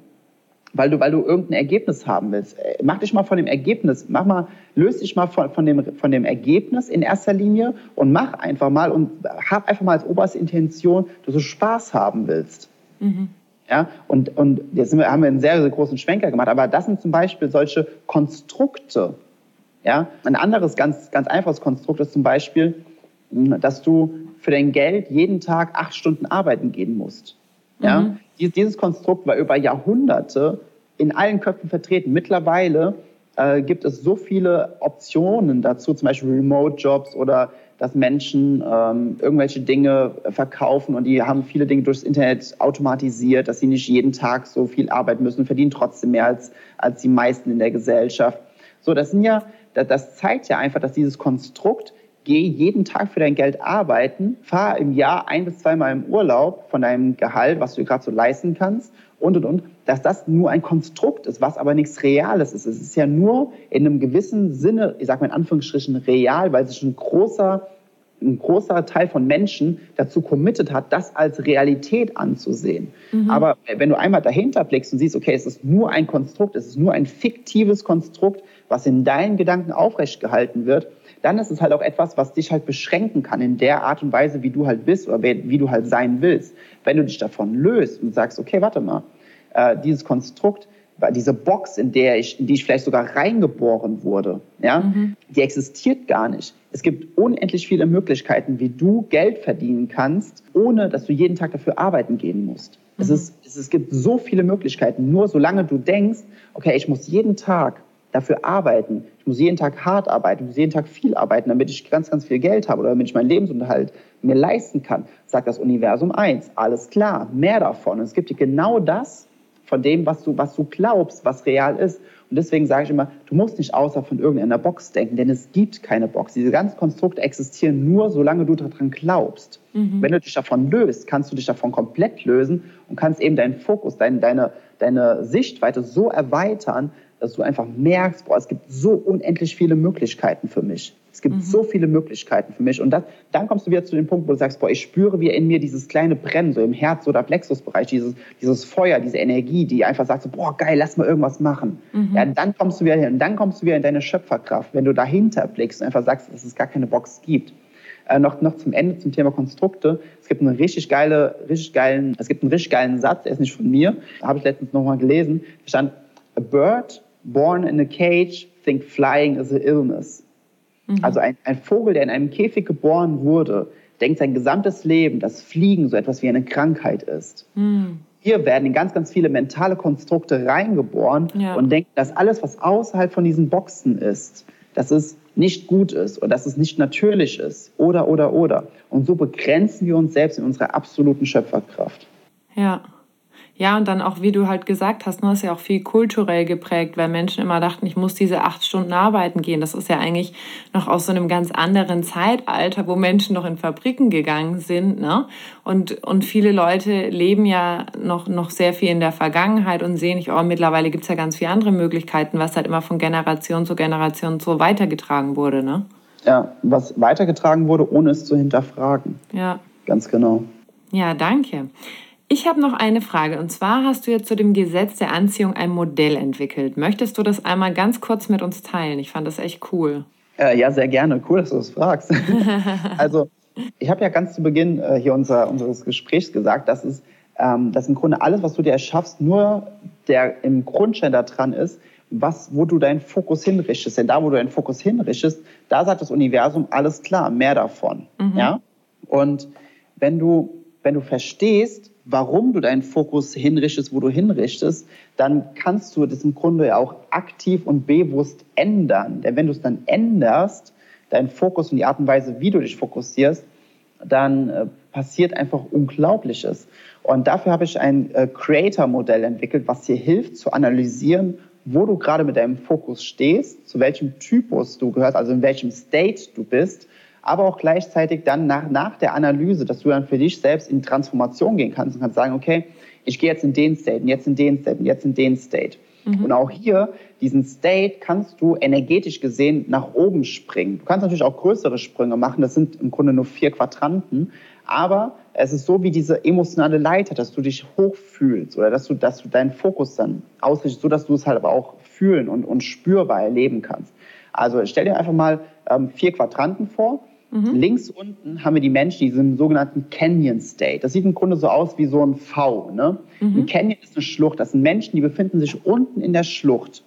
[0.75, 2.59] weil du, weil du irgendein Ergebnis haben willst.
[2.59, 5.97] Äh, mach dich mal von dem Ergebnis, mach mal, löse dich mal von, von, dem,
[5.97, 9.11] von dem Ergebnis in erster Linie und mach einfach mal und
[9.51, 12.69] hab einfach mal als oberste Intention, dass du Spaß haben willst.
[13.01, 13.29] Mhm.
[13.69, 16.85] Ja, und, und jetzt wir, haben wir einen sehr, sehr großen Schwenker gemacht, aber das
[16.85, 19.15] sind zum Beispiel solche Konstrukte,
[19.85, 20.09] ja?
[20.25, 22.85] Ein anderes ganz, ganz einfaches Konstrukt ist zum Beispiel,
[23.31, 27.37] hm, dass du für dein Geld jeden Tag acht Stunden arbeiten gehen musst.
[27.79, 28.01] Ja?
[28.01, 28.19] Mhm.
[28.39, 30.61] Dieses Konstrukt war über Jahrhunderte
[30.97, 32.13] in allen Köpfen vertreten.
[32.13, 32.95] Mittlerweile
[33.37, 39.61] äh, gibt es so viele Optionen dazu, zum Beispiel Remote-Jobs oder dass Menschen ähm, irgendwelche
[39.61, 44.47] Dinge verkaufen und die haben viele Dinge durchs Internet automatisiert, dass sie nicht jeden Tag
[44.47, 48.39] so viel arbeiten müssen, verdienen trotzdem mehr als, als die meisten in der Gesellschaft.
[48.81, 49.43] So, das sind ja
[49.75, 51.93] das zeigt ja einfach, dass dieses Konstrukt,
[52.25, 56.71] geh jeden Tag für dein Geld arbeiten, fahr im Jahr ein bis zweimal im Urlaub
[56.71, 60.51] von deinem Gehalt, was du gerade so leisten kannst und, und, und, dass das nur
[60.51, 62.67] ein Konstrukt ist, was aber nichts Reales ist.
[62.67, 66.67] Es ist ja nur in einem gewissen Sinne, ich sage mal in Anführungsstrichen, real, weil
[66.67, 67.67] sich ein großer
[68.25, 72.89] ein großer Teil von Menschen dazu committed hat, das als Realität anzusehen.
[73.13, 73.31] Mhm.
[73.31, 76.67] Aber wenn du einmal dahinter blickst und siehst, okay, es ist nur ein Konstrukt, es
[76.67, 80.89] ist nur ein fiktives Konstrukt, was in deinen Gedanken aufrecht gehalten wird,
[81.23, 84.13] dann ist es halt auch etwas, was dich halt beschränken kann in der Art und
[84.13, 86.55] Weise, wie du halt bist oder wie du halt sein willst.
[86.85, 89.03] Wenn du dich davon löst und sagst, okay, warte mal,
[89.55, 90.69] äh, dieses Konstrukt,
[91.11, 95.17] diese Box, in der ich, in die ich vielleicht sogar reingeboren wurde, ja, mhm.
[95.29, 96.55] die existiert gar nicht.
[96.73, 101.53] Es gibt unendlich viele Möglichkeiten, wie du Geld verdienen kannst, ohne dass du jeden Tag
[101.53, 102.79] dafür arbeiten gehen musst.
[102.97, 103.03] Mhm.
[103.03, 105.11] Es, ist, es, es gibt so viele Möglichkeiten.
[105.11, 106.21] Nur solange du denkst,
[106.55, 110.57] okay, ich muss jeden Tag dafür arbeiten, ich muss jeden Tag hart arbeiten, ich muss
[110.57, 113.29] jeden Tag viel arbeiten, damit ich ganz, ganz viel Geld habe oder damit ich meinen
[113.29, 116.51] Lebensunterhalt mir leisten kann, sagt das Universum eins.
[116.55, 117.99] Alles klar, mehr davon.
[117.99, 119.27] Und es gibt dir genau das,
[119.65, 122.01] von dem, was du, was du glaubst, was real ist.
[122.31, 125.51] Und deswegen sage ich immer, du musst nicht außer von irgendeiner Box denken, denn es
[125.53, 126.35] gibt keine Box.
[126.35, 129.61] Diese ganzen Konstrukte existieren nur, solange du daran glaubst.
[129.73, 130.03] Mhm.
[130.03, 133.55] Wenn du dich davon löst, kannst du dich davon komplett lösen und kannst eben deinen
[133.55, 138.93] Fokus, dein, deine, deine Sichtweite so erweitern, dass du einfach merkst, boah, es gibt so
[138.93, 140.95] unendlich viele Möglichkeiten für mich.
[141.15, 141.41] Es gibt mhm.
[141.43, 142.81] so viele Möglichkeiten für mich.
[142.81, 145.21] Und das, dann kommst du wieder zu dem Punkt, wo du sagst, boah, ich spüre
[145.21, 149.19] wie in mir dieses kleine Brennen, so im Herz- oder Plexusbereich, dieses, dieses Feuer, diese
[149.19, 151.79] Energie, die einfach sagt, so, boah, geil, lass mal irgendwas machen.
[151.93, 152.11] Mhm.
[152.17, 153.13] Ja, dann kommst du wieder hin.
[153.13, 156.35] Und dann kommst du wieder in deine Schöpferkraft, wenn du dahinter blickst und einfach sagst,
[156.35, 157.53] dass es gar keine Box gibt.
[158.09, 160.01] Äh, noch, noch zum Ende zum Thema Konstrukte.
[160.21, 163.41] Es gibt einen richtig geile, richtig geilen, es gibt einen richtig geilen Satz, der ist
[163.41, 165.43] nicht von mir, habe ich letztens nochmal gelesen.
[165.63, 165.93] Da stand,
[166.35, 170.24] a bird born in a cage think flying is an illness.
[170.87, 170.99] Mhm.
[171.03, 173.69] Also ein, ein Vogel, der in einem Käfig geboren wurde,
[174.01, 177.47] denkt sein gesamtes Leben, dass Fliegen so etwas wie eine Krankheit ist.
[177.55, 178.01] Mhm.
[178.23, 181.55] wir werden in ganz, ganz viele mentale Konstrukte reingeboren ja.
[181.55, 186.19] und denken, dass alles, was außerhalb von diesen Boxen ist, dass es nicht gut ist
[186.19, 188.67] oder dass es nicht natürlich ist oder, oder, oder.
[188.89, 192.07] Und so begrenzen wir uns selbst in unserer absoluten Schöpferkraft.
[192.55, 192.83] Ja.
[193.57, 196.45] Ja, und dann auch, wie du halt gesagt hast, ne, ist ja auch viel kulturell
[196.45, 199.61] geprägt, weil Menschen immer dachten, ich muss diese acht Stunden arbeiten gehen.
[199.61, 200.33] Das ist ja eigentlich
[200.73, 205.01] noch aus so einem ganz anderen Zeitalter, wo Menschen noch in Fabriken gegangen sind.
[205.01, 205.27] Ne?
[205.63, 210.17] Und, und viele Leute leben ja noch, noch sehr viel in der Vergangenheit und sehen
[210.17, 213.67] nicht, oh, mittlerweile gibt es ja ganz viele andere Möglichkeiten, was halt immer von Generation
[213.67, 215.63] zu Generation so weitergetragen wurde.
[215.63, 215.87] Ne?
[216.27, 219.21] Ja, was weitergetragen wurde, ohne es zu hinterfragen.
[219.33, 219.61] Ja.
[219.87, 220.43] Ganz genau.
[220.91, 221.69] Ja, danke.
[222.29, 225.55] Ich habe noch eine Frage und zwar hast du jetzt zu dem Gesetz der Anziehung
[225.55, 226.77] ein Modell entwickelt.
[226.77, 228.99] Möchtest du das einmal ganz kurz mit uns teilen?
[228.99, 230.05] Ich fand das echt cool.
[230.39, 231.23] Äh, ja, sehr gerne.
[231.29, 232.11] Cool, dass du das fragst.
[232.99, 233.29] also,
[233.79, 237.03] ich habe ja ganz zu Beginn äh, hier unser, unseres Gesprächs gesagt, dass, es,
[237.39, 239.69] ähm, dass im Grunde alles, was du dir erschaffst, nur
[240.09, 241.79] der im Grundstein da dran ist,
[242.11, 243.99] was, wo du deinen Fokus hinrichtest.
[243.99, 248.07] Denn da, wo du deinen Fokus hinrichtest, da sagt das Universum, alles klar, mehr davon.
[248.19, 248.37] Mhm.
[248.37, 248.61] Ja?
[249.07, 249.49] Und
[249.97, 255.97] wenn du, wenn du verstehst, warum du deinen Fokus hinrichtest, wo du hinrichtest, dann kannst
[255.97, 259.23] du das im Grunde ja auch aktiv und bewusst ändern.
[259.23, 260.75] Denn wenn du es dann änderst,
[261.11, 263.45] deinen Fokus und die Art und Weise, wie du dich fokussierst,
[264.05, 266.69] dann äh, passiert einfach Unglaubliches.
[267.03, 271.97] Und dafür habe ich ein äh, Creator-Modell entwickelt, was dir hilft zu analysieren, wo du
[271.97, 276.45] gerade mit deinem Fokus stehst, zu welchem Typus du gehörst, also in welchem State du
[276.45, 276.87] bist
[277.25, 280.83] aber auch gleichzeitig dann nach, nach der Analyse, dass du dann für dich selbst in
[280.83, 282.65] Transformation gehen kannst und kannst sagen, okay,
[283.05, 285.79] ich gehe jetzt in den State jetzt in den State jetzt in den State.
[286.05, 286.25] Mhm.
[286.25, 290.79] Und auch hier, diesen State kannst du energetisch gesehen nach oben springen.
[290.79, 294.33] Du kannst natürlich auch größere Sprünge machen, das sind im Grunde nur vier Quadranten,
[294.67, 298.95] aber es ist so wie diese emotionale Leiter, dass du dich hochfühlst oder dass du,
[298.95, 302.45] dass du deinen Fokus dann ausrichtest, so dass du es halt aber auch fühlen und,
[302.45, 303.95] und spürbar erleben kannst.
[304.33, 307.05] Also stell dir einfach mal ähm, vier Quadranten vor
[307.35, 307.57] Mhm.
[307.57, 310.79] Links unten haben wir die Menschen, die sind im sogenannten Canyon State.
[310.81, 312.71] Das sieht im Grunde so aus wie so ein V.
[312.71, 312.99] Ne?
[313.21, 313.39] Mhm.
[313.39, 314.39] Ein Canyon ist eine Schlucht.
[314.39, 316.85] Das sind Menschen, die befinden sich unten in der Schlucht.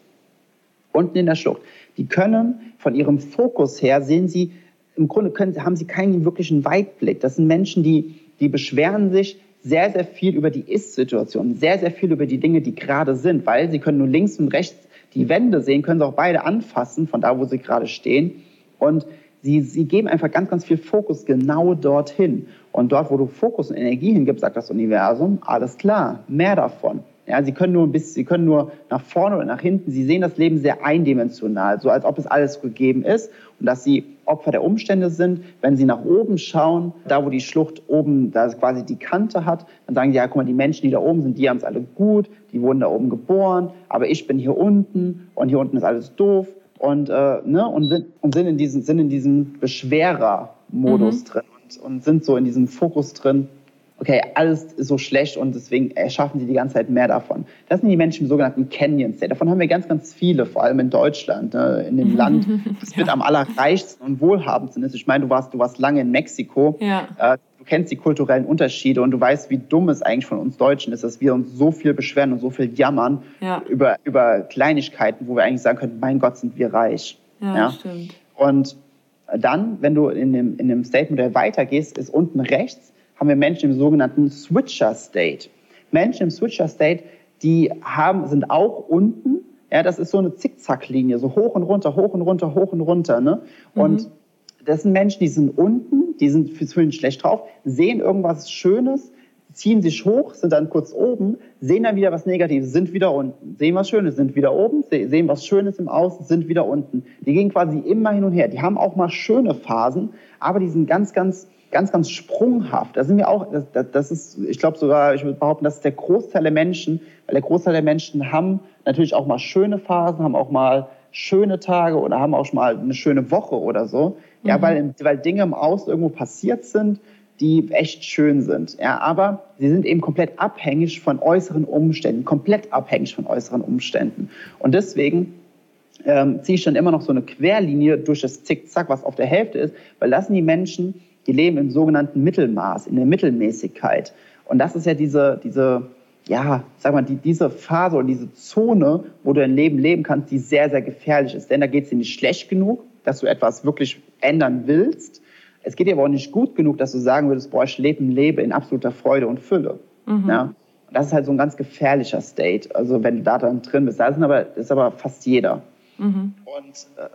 [0.94, 1.62] Unten in der Schlucht.
[1.98, 4.52] Die können von ihrem Fokus her sehen sie,
[4.96, 7.20] im Grunde können, haben sie keinen wirklichen Weitblick.
[7.20, 11.92] Das sind Menschen, die, die beschweren sich sehr, sehr viel über die Ist-Situation, sehr, sehr
[11.92, 15.28] viel über die Dinge, die gerade sind, weil sie können nur links und rechts die
[15.28, 18.44] Wände sehen, können sie auch beide anfassen, von da, wo sie gerade stehen.
[18.80, 19.06] Und
[19.48, 22.48] Sie, sie geben einfach ganz, ganz viel Fokus genau dorthin.
[22.74, 27.00] Und dort, wo du Fokus und Energie hingibst, sagt das Universum, alles klar, mehr davon.
[27.28, 29.90] Ja, sie können nur ein bisschen, sie können nur nach vorne oder nach hinten.
[29.90, 33.32] Sie sehen das Leben sehr eindimensional, so als ob es alles gegeben ist
[33.62, 35.46] und dass sie Opfer der Umstände sind.
[35.62, 39.66] Wenn sie nach oben schauen, da wo die Schlucht oben, da quasi die Kante hat,
[39.86, 41.64] dann sagen sie, ja, guck mal, die Menschen, die da oben sind, die haben es
[41.64, 45.78] alle gut, die wurden da oben geboren, aber ich bin hier unten und hier unten
[45.78, 46.48] ist alles doof
[46.80, 51.26] und, äh, ne, und, sind, und sind in diesem, sind in diesem Beschwerer-Modus mhm.
[51.26, 53.48] drin und, und sind so in diesem Fokus drin,
[54.00, 57.46] okay, alles ist so schlecht und deswegen erschaffen sie die ganze Zeit mehr davon.
[57.68, 59.30] Das sind die Menschen im sogenannten Canyon State.
[59.30, 62.48] Davon haben wir ganz, ganz viele, vor allem in Deutschland, ne, in dem Land,
[62.80, 63.02] das ja.
[63.02, 64.94] mit am allerreichsten und wohlhabendsten ist.
[64.94, 66.78] Ich meine, du warst, du warst lange in Mexiko.
[66.80, 67.08] Ja.
[67.18, 67.38] Äh,
[67.68, 71.04] kennst die kulturellen Unterschiede und du weißt, wie dumm es eigentlich von uns Deutschen ist,
[71.04, 73.62] dass wir uns so viel beschweren und so viel jammern ja.
[73.70, 77.20] über, über Kleinigkeiten, wo wir eigentlich sagen könnten, mein Gott, sind wir reich.
[77.40, 77.72] Ja, ja?
[77.72, 78.14] stimmt.
[78.36, 78.78] Und
[79.38, 83.72] dann, wenn du in dem, in dem State-Modell weitergehst, ist unten rechts, haben wir Menschen
[83.72, 85.50] im sogenannten Switcher-State.
[85.92, 87.04] Menschen im Switcher-State,
[87.44, 89.40] die haben, sind auch unten,
[89.72, 92.82] ja, das ist so eine Zickzacklinie, so hoch und runter, hoch und runter, hoch und
[92.82, 93.42] runter, ne?
[93.76, 94.12] Und mhm
[94.68, 99.12] das sind Menschen, die sind unten, die sind fühlen schlecht drauf, sehen irgendwas Schönes,
[99.54, 103.56] ziehen sich hoch, sind dann kurz oben, sehen dann wieder was Negatives, sind wieder unten,
[103.58, 107.04] sehen was Schönes, sind wieder oben, sehen was Schönes im Außen, sind wieder unten.
[107.22, 108.48] Die gehen quasi immer hin und her.
[108.48, 110.10] Die haben auch mal schöne Phasen,
[110.40, 112.96] aber die sind ganz, ganz, ganz, ganz sprunghaft.
[112.98, 115.84] Da sind wir auch, das, das ist, ich glaube sogar, ich würde behaupten, das ist
[115.84, 120.24] der Großteil der Menschen, weil der Großteil der Menschen haben natürlich auch mal schöne Phasen,
[120.24, 124.18] haben auch mal schöne Tage oder haben auch mal eine schöne Woche oder so.
[124.44, 124.62] Ja, mhm.
[124.62, 127.00] weil, weil Dinge im Außen irgendwo passiert sind,
[127.40, 128.78] die echt schön sind.
[128.80, 134.30] Ja, aber sie sind eben komplett abhängig von äußeren Umständen, komplett abhängig von äußeren Umständen.
[134.60, 135.34] Und deswegen
[136.06, 139.28] ähm, ziehe ich dann immer noch so eine Querlinie durch das Zickzack, was auf der
[139.28, 140.96] Hälfte ist, weil das sind die Menschen,
[141.28, 144.14] die leben im sogenannten Mittelmaß, in der Mittelmäßigkeit.
[144.46, 145.88] Und das ist ja diese, diese
[146.28, 150.32] ja, sag mal, die, diese Phase oder diese Zone, wo du dein Leben leben kannst,
[150.32, 151.50] die sehr, sehr gefährlich ist.
[151.50, 155.22] Denn da geht es dir nicht schlecht genug, dass du etwas wirklich ändern willst.
[155.64, 158.04] Es geht dir aber auch nicht gut genug, dass du sagen würdest, boah, ich lebe
[158.04, 159.80] ein Leben in absoluter Freude und Fülle.
[160.06, 160.26] Mhm.
[160.28, 160.42] Ja?
[160.42, 160.56] Und
[160.94, 162.76] das ist halt so ein ganz gefährlicher State.
[162.76, 165.62] Also wenn du da dann drin bist, da sind aber, ist aber fast jeder.
[165.98, 166.34] Mhm.
[166.46, 167.08] Und äh,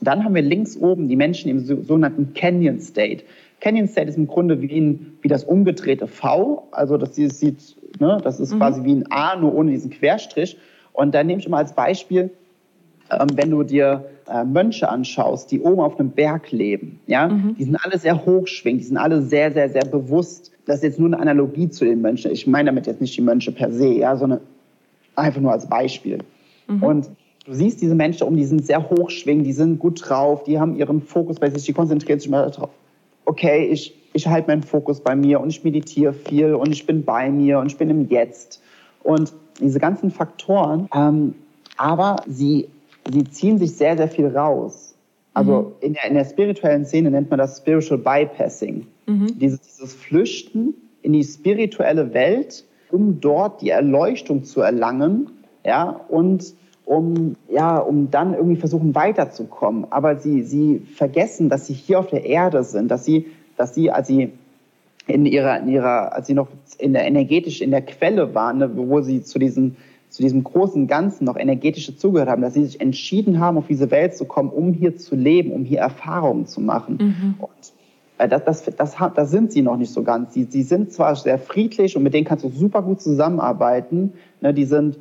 [0.00, 3.24] dann haben wir links oben die Menschen im sogenannten Canyon State.
[3.60, 6.66] Canyon State ist im Grunde wie, ein, wie das umgedrehte V.
[6.70, 8.58] Also das sieht, ne, das ist mhm.
[8.58, 10.56] quasi wie ein A, nur ohne diesen Querstrich.
[10.94, 12.30] Und da nehme ich mal als Beispiel,
[13.10, 17.54] ähm, wenn du dir äh, Mönche anschaust, die oben auf einem Berg leben, ja, mhm.
[17.58, 20.52] die sind alle sehr hochschwingend, die sind alle sehr, sehr, sehr bewusst.
[20.66, 22.32] Das ist jetzt nur eine Analogie zu den Mönchen.
[22.32, 24.40] Ich meine damit jetzt nicht die Mönche per se, ja, sondern
[25.14, 26.18] einfach nur als Beispiel.
[26.66, 26.82] Mhm.
[26.82, 27.10] Und
[27.44, 30.76] du siehst diese Menschen oben, die sind sehr hochschwingend, die sind gut drauf, die haben
[30.76, 32.70] ihren Fokus bei sich, die konzentrieren sich mal darauf.
[33.24, 37.04] Okay, ich, ich halte meinen Fokus bei mir und ich meditiere viel und ich bin
[37.04, 38.62] bei mir und ich bin im Jetzt.
[39.02, 41.34] Und diese ganzen Faktoren, ähm,
[41.76, 42.68] aber sie
[43.12, 44.94] sie ziehen sich sehr, sehr viel raus.
[45.34, 45.72] Also mhm.
[45.80, 48.86] in, der, in der spirituellen Szene nennt man das Spiritual Bypassing.
[49.06, 49.38] Mhm.
[49.38, 55.30] Dieses, dieses Flüchten in die spirituelle Welt, um dort die Erleuchtung zu erlangen,
[55.64, 56.54] ja, und
[56.84, 59.86] um, ja, um dann irgendwie versuchen weiterzukommen.
[59.90, 63.26] Aber sie, sie vergessen, dass sie hier auf der Erde sind, dass sie,
[63.56, 64.32] dass sie, als sie
[65.06, 66.48] in ihrer, in ihrer, als sie noch
[66.78, 69.76] in der energetisch in der Quelle waren, ne, wo sie zu diesen
[70.16, 73.90] zu diesem großen Ganzen noch energetisch dazugehört haben, dass sie sich entschieden haben, auf diese
[73.90, 76.96] Welt zu kommen, um hier zu leben, um hier Erfahrungen zu machen.
[76.98, 77.34] Mhm.
[77.38, 77.72] Und
[78.16, 80.32] äh, das, das, das, das, sind sie noch nicht so ganz.
[80.32, 84.14] Sie, sie sind zwar sehr friedlich und mit denen kannst du super gut zusammenarbeiten.
[84.40, 84.96] Ne, die sind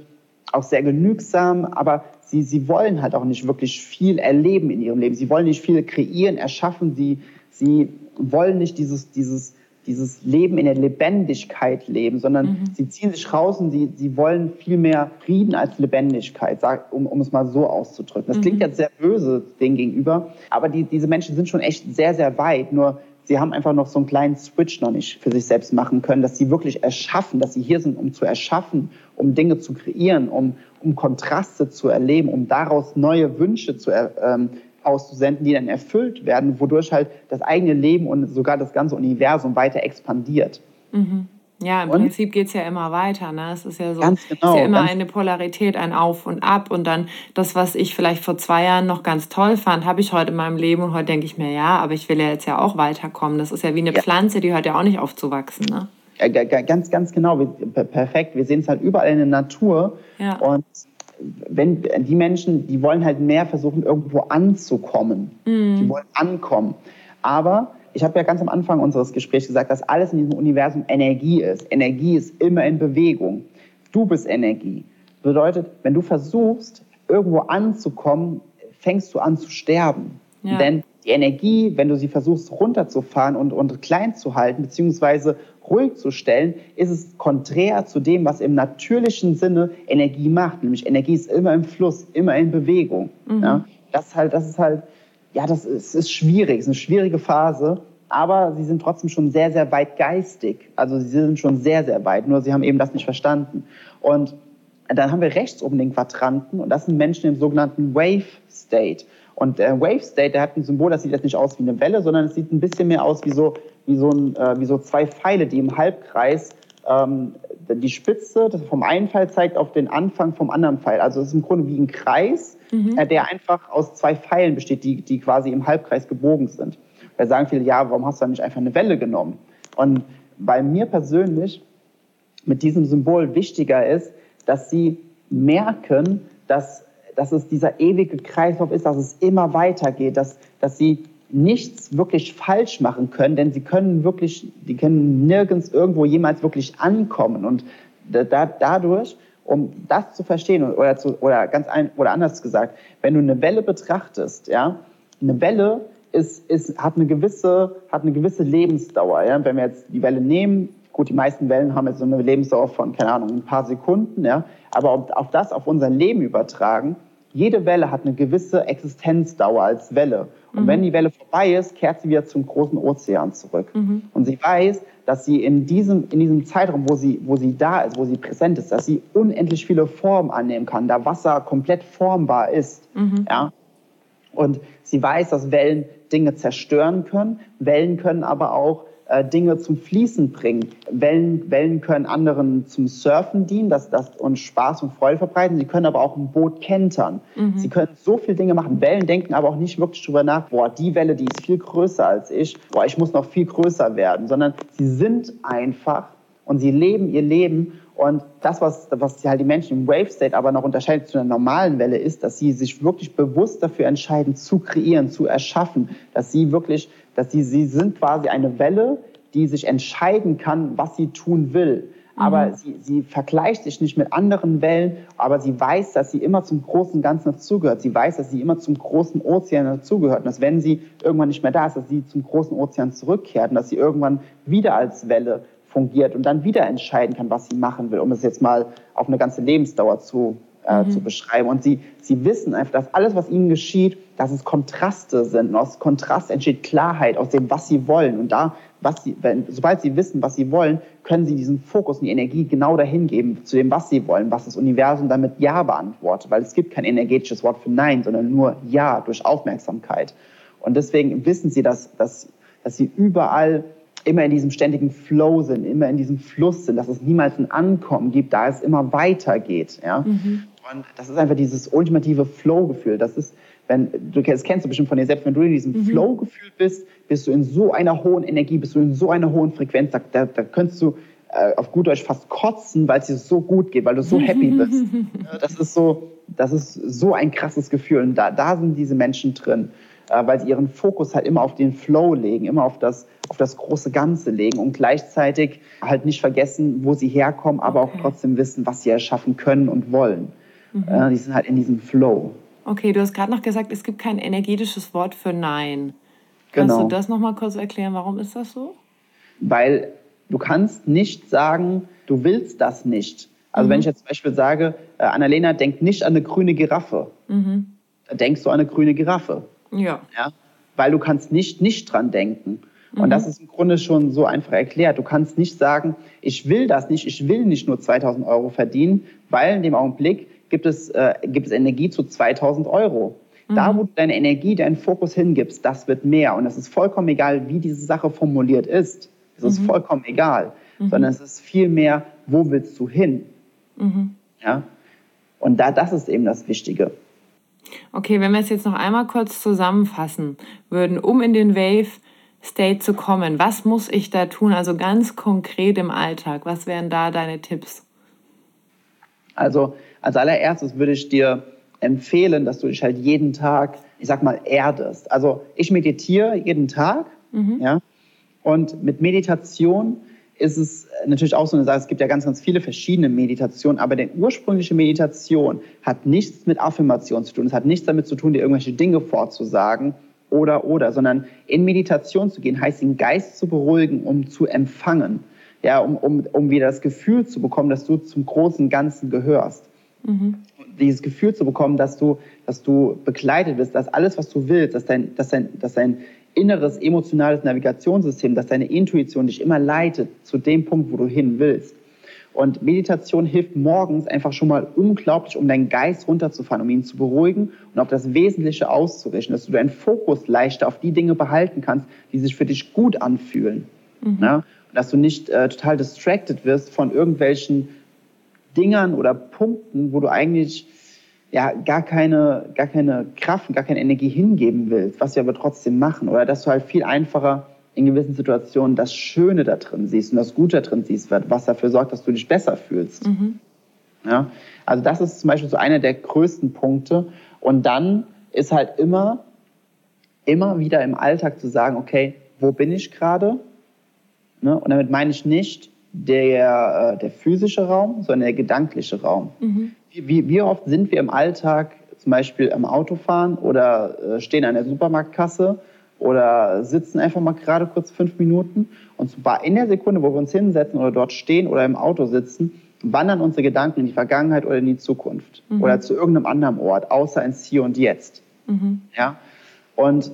[0.52, 5.00] auch sehr genügsam, aber sie, sie wollen halt auch nicht wirklich viel erleben in ihrem
[5.00, 5.16] Leben.
[5.16, 6.94] Sie wollen nicht viel kreieren, erschaffen.
[6.94, 7.20] Sie,
[7.52, 7.88] sie
[8.18, 9.56] wollen nicht dieses, dieses
[9.88, 12.58] dieses Leben in der Lebendigkeit leben, sondern mhm.
[12.74, 16.60] sie ziehen sich raus und sie, sie wollen viel mehr Frieden als Lebendigkeit,
[16.92, 18.28] um, um es mal so auszudrücken.
[18.28, 18.42] Das mhm.
[18.42, 22.38] klingt jetzt sehr böse denen gegenüber, aber die, diese Menschen sind schon echt sehr, sehr
[22.38, 22.74] weit.
[22.74, 26.02] Nur sie haben einfach noch so einen kleinen Switch noch nicht für sich selbst machen
[26.02, 29.74] können, dass sie wirklich erschaffen, dass sie hier sind, um zu erschaffen, um Dinge zu
[29.74, 34.50] kreieren, um, um Kontraste zu erleben, um daraus neue Wünsche zu ähm,
[34.86, 39.56] auszusenden, die dann erfüllt werden, wodurch halt das eigene Leben und sogar das ganze Universum
[39.56, 40.62] weiter expandiert.
[40.92, 41.28] Mhm.
[41.64, 42.02] Ja, im und?
[42.02, 43.32] Prinzip geht es ja immer weiter.
[43.32, 43.52] Ne?
[43.54, 46.70] Es ist ja so, ganz genau, ist ja immer eine Polarität, ein Auf und Ab.
[46.70, 50.12] Und dann das, was ich vielleicht vor zwei Jahren noch ganz toll fand, habe ich
[50.12, 50.84] heute in meinem Leben.
[50.84, 53.38] Und heute denke ich mir, ja, aber ich will ja jetzt ja auch weiterkommen.
[53.38, 54.02] Das ist ja wie eine ja.
[54.02, 55.66] Pflanze, die hört ja auch nicht auf zu wachsen.
[55.70, 55.88] Ne?
[56.20, 56.28] Ja,
[56.62, 57.38] ganz, ganz genau.
[57.46, 58.36] Perfekt.
[58.36, 59.98] Wir sehen es halt überall in der Natur.
[60.18, 60.38] Ja.
[60.38, 60.66] Und
[61.20, 65.32] wenn die Menschen, die wollen halt mehr versuchen, irgendwo anzukommen.
[65.46, 65.78] Mhm.
[65.78, 66.76] Die wollen ankommen.
[67.22, 70.84] Aber ich habe ja ganz am Anfang unseres Gesprächs gesagt, dass alles in diesem Universum
[70.88, 71.66] Energie ist.
[71.72, 73.46] Energie ist immer in Bewegung.
[73.92, 74.84] Du bist Energie.
[75.24, 78.42] Bedeutet, wenn du versuchst, irgendwo anzukommen,
[78.80, 80.20] fängst du an zu sterben.
[80.44, 80.58] Ja.
[80.58, 85.38] Denn die Energie, wenn du sie versuchst runterzufahren und, und klein zu halten, beziehungsweise
[85.70, 90.64] ruhig zu stellen, ist es konträr zu dem, was im natürlichen Sinne Energie macht.
[90.64, 93.10] Nämlich Energie ist immer im Fluss, immer in Bewegung.
[93.26, 93.44] Mhm.
[93.44, 94.84] Ja, das ist halt, das ist halt,
[95.34, 97.82] ja, das ist, ist schwierig, ist eine schwierige Phase.
[98.08, 100.70] Aber sie sind trotzdem schon sehr, sehr weit geistig.
[100.76, 102.28] Also sie sind schon sehr, sehr weit.
[102.28, 103.64] Nur sie haben eben das nicht verstanden.
[104.00, 104.36] Und
[104.88, 109.06] dann haben wir rechts oben den Quadranten und das sind Menschen im sogenannten Wave State.
[109.36, 111.80] Und der Wave State, der hat ein Symbol, das sieht jetzt nicht aus wie eine
[111.80, 113.54] Welle, sondern es sieht ein bisschen mehr aus wie so,
[113.86, 116.52] wie so, ein, äh, wie so zwei Pfeile, die im Halbkreis
[116.88, 117.34] ähm,
[117.68, 121.02] die Spitze vom einen Pfeil zeigt auf den Anfang vom anderen Pfeil.
[121.02, 122.98] Also es ist im Grunde wie ein Kreis, mhm.
[122.98, 126.78] äh, der einfach aus zwei Pfeilen besteht, die, die quasi im Halbkreis gebogen sind.
[127.18, 129.40] Da sagen viele, ja, warum hast du dann nicht einfach eine Welle genommen?
[129.76, 130.04] Und
[130.38, 131.64] bei mir persönlich
[132.46, 134.14] mit diesem Symbol wichtiger ist,
[134.46, 136.85] dass sie merken, dass
[137.16, 142.34] dass es dieser ewige Kreislauf ist, dass es immer weitergeht, dass, dass sie nichts wirklich
[142.34, 147.46] falsch machen können, denn sie können wirklich, die können nirgends irgendwo jemals wirklich ankommen.
[147.46, 147.66] Und
[148.10, 153.14] da, dadurch, um das zu verstehen oder, zu, oder ganz ein, oder anders gesagt, wenn
[153.14, 154.80] du eine Welle betrachtest, ja,
[155.22, 159.24] eine Welle ist, ist, hat, eine gewisse, hat eine gewisse Lebensdauer.
[159.24, 159.44] Ja?
[159.44, 162.70] Wenn wir jetzt die Welle nehmen, gut, die meisten Wellen haben jetzt so eine Lebensdauer
[162.70, 166.96] von, keine Ahnung, ein paar Sekunden, ja, aber auf das auf unser Leben übertragen,
[167.34, 170.30] jede Welle hat eine gewisse Existenzdauer als Welle.
[170.54, 170.68] Und mhm.
[170.68, 173.68] wenn die Welle vorbei ist, kehrt sie wieder zum großen Ozean zurück.
[173.76, 174.04] Mhm.
[174.14, 177.82] Und sie weiß, dass sie in diesem, in diesem Zeitraum, wo sie, wo sie da
[177.82, 181.84] ist, wo sie präsent ist, dass sie unendlich viele Formen annehmen kann, da Wasser komplett
[181.84, 182.88] formbar ist.
[182.96, 183.26] Mhm.
[183.30, 183.52] Ja?
[184.32, 185.84] Und sie weiß, dass Wellen
[186.14, 187.42] Dinge zerstören können.
[187.60, 188.86] Wellen können aber auch
[189.24, 190.70] Dinge zum Fließen bringen.
[190.90, 195.58] Wellen, Wellen können anderen zum Surfen dienen das, das, und Spaß und Freude verbreiten.
[195.58, 197.22] Sie können aber auch ein Boot kentern.
[197.36, 197.54] Mhm.
[197.56, 198.82] Sie können so viele Dinge machen.
[198.82, 202.08] Wellen denken aber auch nicht wirklich drüber nach, boah, die Welle, die ist viel größer
[202.08, 206.08] als ich, boah, ich muss noch viel größer werden, sondern sie sind einfach
[206.46, 207.82] und sie leben ihr Leben.
[207.96, 211.30] Und das, was, was halt die Menschen im Wave State aber noch unterscheidet zu einer
[211.30, 216.32] normalen Welle, ist, dass sie sich wirklich bewusst dafür entscheiden, zu kreieren, zu erschaffen, dass
[216.32, 218.98] sie wirklich, dass sie, sie sind quasi eine Welle,
[219.34, 221.90] die sich entscheiden kann, was sie tun will.
[222.18, 222.54] Aber mhm.
[222.56, 226.64] sie, sie vergleicht sich nicht mit anderen Wellen, aber sie weiß, dass sie immer zum
[226.64, 227.82] großen Ganzen dazugehört.
[227.82, 230.20] Sie weiß, dass sie immer zum großen Ozean dazugehört.
[230.20, 233.52] Und dass wenn sie irgendwann nicht mehr da ist, dass sie zum großen Ozean zurückkehrt
[233.52, 235.44] und dass sie irgendwann wieder als Welle
[235.76, 239.10] fungiert und dann wieder entscheiden kann, was sie machen will, um es jetzt mal auf
[239.10, 240.92] eine ganze Lebensdauer zu, äh, mhm.
[240.92, 241.50] zu beschreiben.
[241.50, 245.50] Und sie, sie wissen einfach, dass alles, was ihnen geschieht, dass es Kontraste sind.
[245.50, 248.22] Und aus Kontrast entsteht Klarheit aus dem, was sie wollen.
[248.22, 251.98] Und da was sie, wenn, sobald sie wissen, was sie wollen, können sie diesen Fokus
[251.98, 255.34] und die Energie genau dahin geben zu dem, was sie wollen, was das Universum damit
[255.40, 256.32] Ja beantwortet.
[256.32, 260.14] Weil es gibt kein energetisches Wort für Nein, sondern nur Ja durch Aufmerksamkeit.
[260.62, 262.32] Und deswegen wissen sie, dass, dass,
[262.64, 263.66] dass sie überall
[264.06, 267.52] immer in diesem ständigen Flow sind, immer in diesem Fluss sind, dass es niemals ein
[267.52, 269.80] Ankommen gibt, da es immer weitergeht.
[269.84, 270.02] Ja?
[270.02, 270.44] Mhm.
[270.72, 272.98] Und das ist einfach dieses ultimative Flow-Gefühl.
[272.98, 273.36] Das ist,
[273.68, 275.86] wenn du das kennst du bestimmt von dir selbst, wenn du in diesem mhm.
[275.86, 279.52] Flow-Gefühl bist, bist du in so einer hohen Energie, bist du in so einer hohen
[279.52, 280.96] Frequenz, da, da, da könntest du
[281.30, 284.20] äh, auf gut Deutsch fast kotzen, weil es dir so gut geht, weil du so
[284.20, 284.86] happy bist.
[285.42, 288.02] das ist so, das ist so ein krasses Gefühl.
[288.02, 289.70] Und da, da sind diese Menschen drin,
[290.10, 293.58] weil sie ihren Fokus halt immer auf den Flow legen, immer auf das, auf das
[293.58, 297.92] große Ganze legen und gleichzeitig halt nicht vergessen, wo sie herkommen, aber okay.
[297.94, 300.32] auch trotzdem wissen, was sie erschaffen können und wollen.
[300.74, 300.86] Mhm.
[300.88, 302.32] Äh, die sind halt in diesem Flow.
[302.66, 305.94] Okay, du hast gerade noch gesagt, es gibt kein energetisches Wort für Nein.
[306.52, 306.88] Kannst genau.
[306.88, 307.94] du das noch mal kurz erklären?
[307.94, 308.76] Warum ist das so?
[309.40, 309.90] Weil
[310.30, 313.30] du kannst nicht sagen, du willst das nicht.
[313.52, 313.72] Also mhm.
[313.72, 317.68] wenn ich jetzt zum Beispiel sage, äh, Annalena denkt nicht an eine grüne Giraffe, mhm.
[318.12, 319.44] denkst du an eine grüne Giraffe.
[319.72, 320.02] Ja.
[320.16, 320.32] ja.
[320.76, 322.60] Weil du kannst nicht nicht dran denken.
[322.96, 323.10] Und mhm.
[323.10, 324.98] das ist im Grunde schon so einfach erklärt.
[324.98, 329.06] Du kannst nicht sagen, ich will das nicht, ich will nicht nur 2000 Euro verdienen,
[329.30, 333.16] weil in dem Augenblick gibt es, äh, gibt es Energie zu 2000 Euro.
[333.48, 333.56] Mhm.
[333.56, 336.36] Da, wo du deine Energie, deinen Fokus hingibst, das wird mehr.
[336.36, 339.10] Und es ist vollkommen egal, wie diese Sache formuliert ist.
[339.38, 339.66] Es ist mhm.
[339.66, 340.54] vollkommen egal.
[340.80, 340.90] Mhm.
[340.90, 343.26] Sondern es ist viel mehr, wo willst du hin?
[344.42, 344.64] Ja?
[345.40, 346.92] Und da, das ist eben das Wichtige.
[347.92, 350.38] Okay, wenn wir es jetzt noch einmal kurz zusammenfassen
[350.70, 351.90] würden, um in den Wave
[352.44, 354.54] State zu kommen, was muss ich da tun?
[354.54, 357.86] Also ganz konkret im Alltag, was wären da deine Tipps?
[359.34, 361.44] Also als allererstes würde ich dir
[361.80, 365.12] empfehlen, dass du dich halt jeden Tag, ich sag mal, erdest.
[365.12, 367.60] Also ich meditiere jeden Tag, mhm.
[367.62, 367.80] ja,
[368.44, 369.98] und mit Meditation
[370.38, 373.80] ist es natürlich auch so eine Sache, es gibt ja ganz, ganz viele verschiedene Meditationen,
[373.80, 377.48] aber die ursprüngliche Meditation hat nichts mit Affirmation zu tun.
[377.48, 379.94] Es hat nichts damit zu tun, dir irgendwelche Dinge vorzusagen
[380.30, 385.22] oder, oder, sondern in Meditation zu gehen, heißt den Geist zu beruhigen, um zu empfangen.
[385.64, 389.68] Ja, um, um, um wieder das Gefühl zu bekommen, dass du zum großen Ganzen gehörst.
[390.04, 390.36] Mhm.
[390.80, 394.76] Dieses Gefühl zu bekommen, dass du, dass du begleitet bist, dass alles, was du willst,
[394.76, 395.98] dass dein, dass dein, dass dein
[396.36, 401.40] inneres emotionales Navigationssystem, dass deine Intuition dich immer leitet zu dem Punkt, wo du hin
[401.40, 401.76] willst.
[402.34, 406.98] Und Meditation hilft morgens einfach schon mal unglaublich, um deinen Geist runterzufahren, um ihn zu
[406.98, 411.62] beruhigen und auf das Wesentliche auszurichten, dass du deinen Fokus leichter auf die Dinge behalten
[411.62, 413.66] kannst, die sich für dich gut anfühlen.
[414.02, 414.18] Mhm.
[414.22, 414.36] Ja?
[414.36, 417.70] Und dass du nicht äh, total distracted wirst von irgendwelchen
[418.58, 420.68] Dingern oder Punkten, wo du eigentlich
[421.32, 425.80] ja gar keine, gar keine Kraft, gar keine Energie hingeben willst, was wir aber trotzdem
[425.80, 426.08] machen.
[426.08, 430.18] Oder dass du halt viel einfacher in gewissen Situationen das Schöne da drin siehst und
[430.18, 433.06] das Gute da drin siehst, was dafür sorgt, dass du dich besser fühlst.
[433.08, 433.40] Mhm.
[434.06, 434.32] Ja?
[434.66, 437.08] Also das ist zum Beispiel so einer der größten Punkte.
[437.42, 439.26] Und dann ist halt immer,
[440.24, 443.40] immer wieder im Alltag zu sagen, okay, wo bin ich gerade?
[444.42, 444.58] Ne?
[444.58, 445.70] Und damit meine ich nicht,
[446.04, 449.30] der, äh, der physische Raum, sondern der gedankliche Raum.
[449.40, 449.72] Mhm.
[449.92, 454.56] Wie, wie, oft sind wir im Alltag zum Beispiel am Autofahren oder äh, stehen an
[454.56, 455.60] der Supermarktkasse
[455.98, 458.68] oder sitzen einfach mal gerade kurz fünf Minuten
[458.98, 462.62] und in der Sekunde, wo wir uns hinsetzen oder dort stehen oder im Auto sitzen,
[462.84, 465.64] wandern unsere Gedanken in die Vergangenheit oder in die Zukunft mhm.
[465.64, 468.22] oder zu irgendeinem anderen Ort, außer ins Hier und Jetzt.
[468.48, 468.82] Mhm.
[468.98, 469.16] Ja?
[469.78, 470.12] Und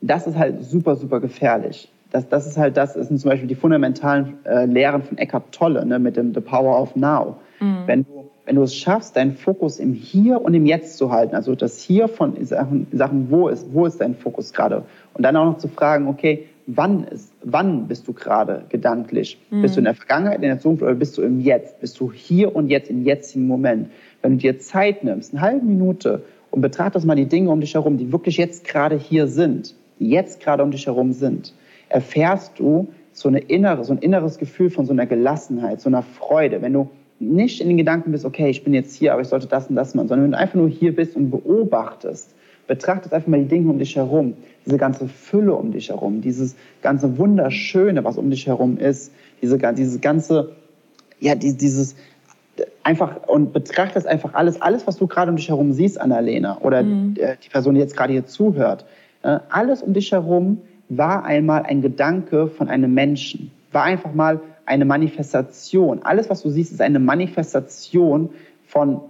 [0.00, 3.54] das ist halt super, super gefährlich das, das ist halt das, sind zum Beispiel die
[3.54, 7.36] fundamentalen äh, Lehren von Eckhart Tolle ne, mit dem The Power of Now.
[7.58, 7.82] Mhm.
[7.86, 11.34] Wenn, du, wenn du es schaffst, deinen Fokus im Hier und im Jetzt zu halten,
[11.34, 14.84] also das Hier von Sachen, Sachen wo, ist, wo ist dein Fokus gerade?
[15.14, 19.40] Und dann auch noch zu fragen, okay, wann, ist, wann bist du gerade gedanklich?
[19.50, 19.62] Mhm.
[19.62, 21.80] Bist du in der Vergangenheit, in der Zukunft oder bist du im Jetzt?
[21.80, 23.88] Bist du hier und jetzt, im jetzigen Moment?
[24.20, 27.72] Wenn du dir Zeit nimmst, eine halbe Minute und betrachtest mal die Dinge um dich
[27.72, 31.54] herum, die wirklich jetzt gerade hier sind, die jetzt gerade um dich herum sind,
[31.92, 36.02] erfährst du so, eine innere, so ein inneres Gefühl von so einer Gelassenheit, so einer
[36.02, 36.62] Freude.
[36.62, 36.88] Wenn du
[37.20, 39.76] nicht in den Gedanken bist, okay, ich bin jetzt hier, aber ich sollte das und
[39.76, 42.34] das machen, sondern wenn du einfach nur hier bist und beobachtest,
[42.66, 44.34] betrachtest einfach mal die Dinge um dich herum,
[44.64, 49.12] diese ganze Fülle um dich herum, dieses ganze Wunderschöne, was um dich herum ist,
[49.42, 50.52] diese, dieses ganze,
[51.20, 51.94] ja, dieses,
[52.82, 56.82] einfach und betrachtest einfach alles, alles, was du gerade um dich herum siehst, Annalena, oder
[56.82, 57.14] mhm.
[57.14, 58.86] die Person, die jetzt gerade hier zuhört,
[59.22, 60.58] äh, alles um dich herum
[60.98, 66.00] war einmal ein Gedanke von einem Menschen, war einfach mal eine Manifestation.
[66.02, 68.30] Alles, was du siehst, ist eine Manifestation
[68.66, 69.00] von,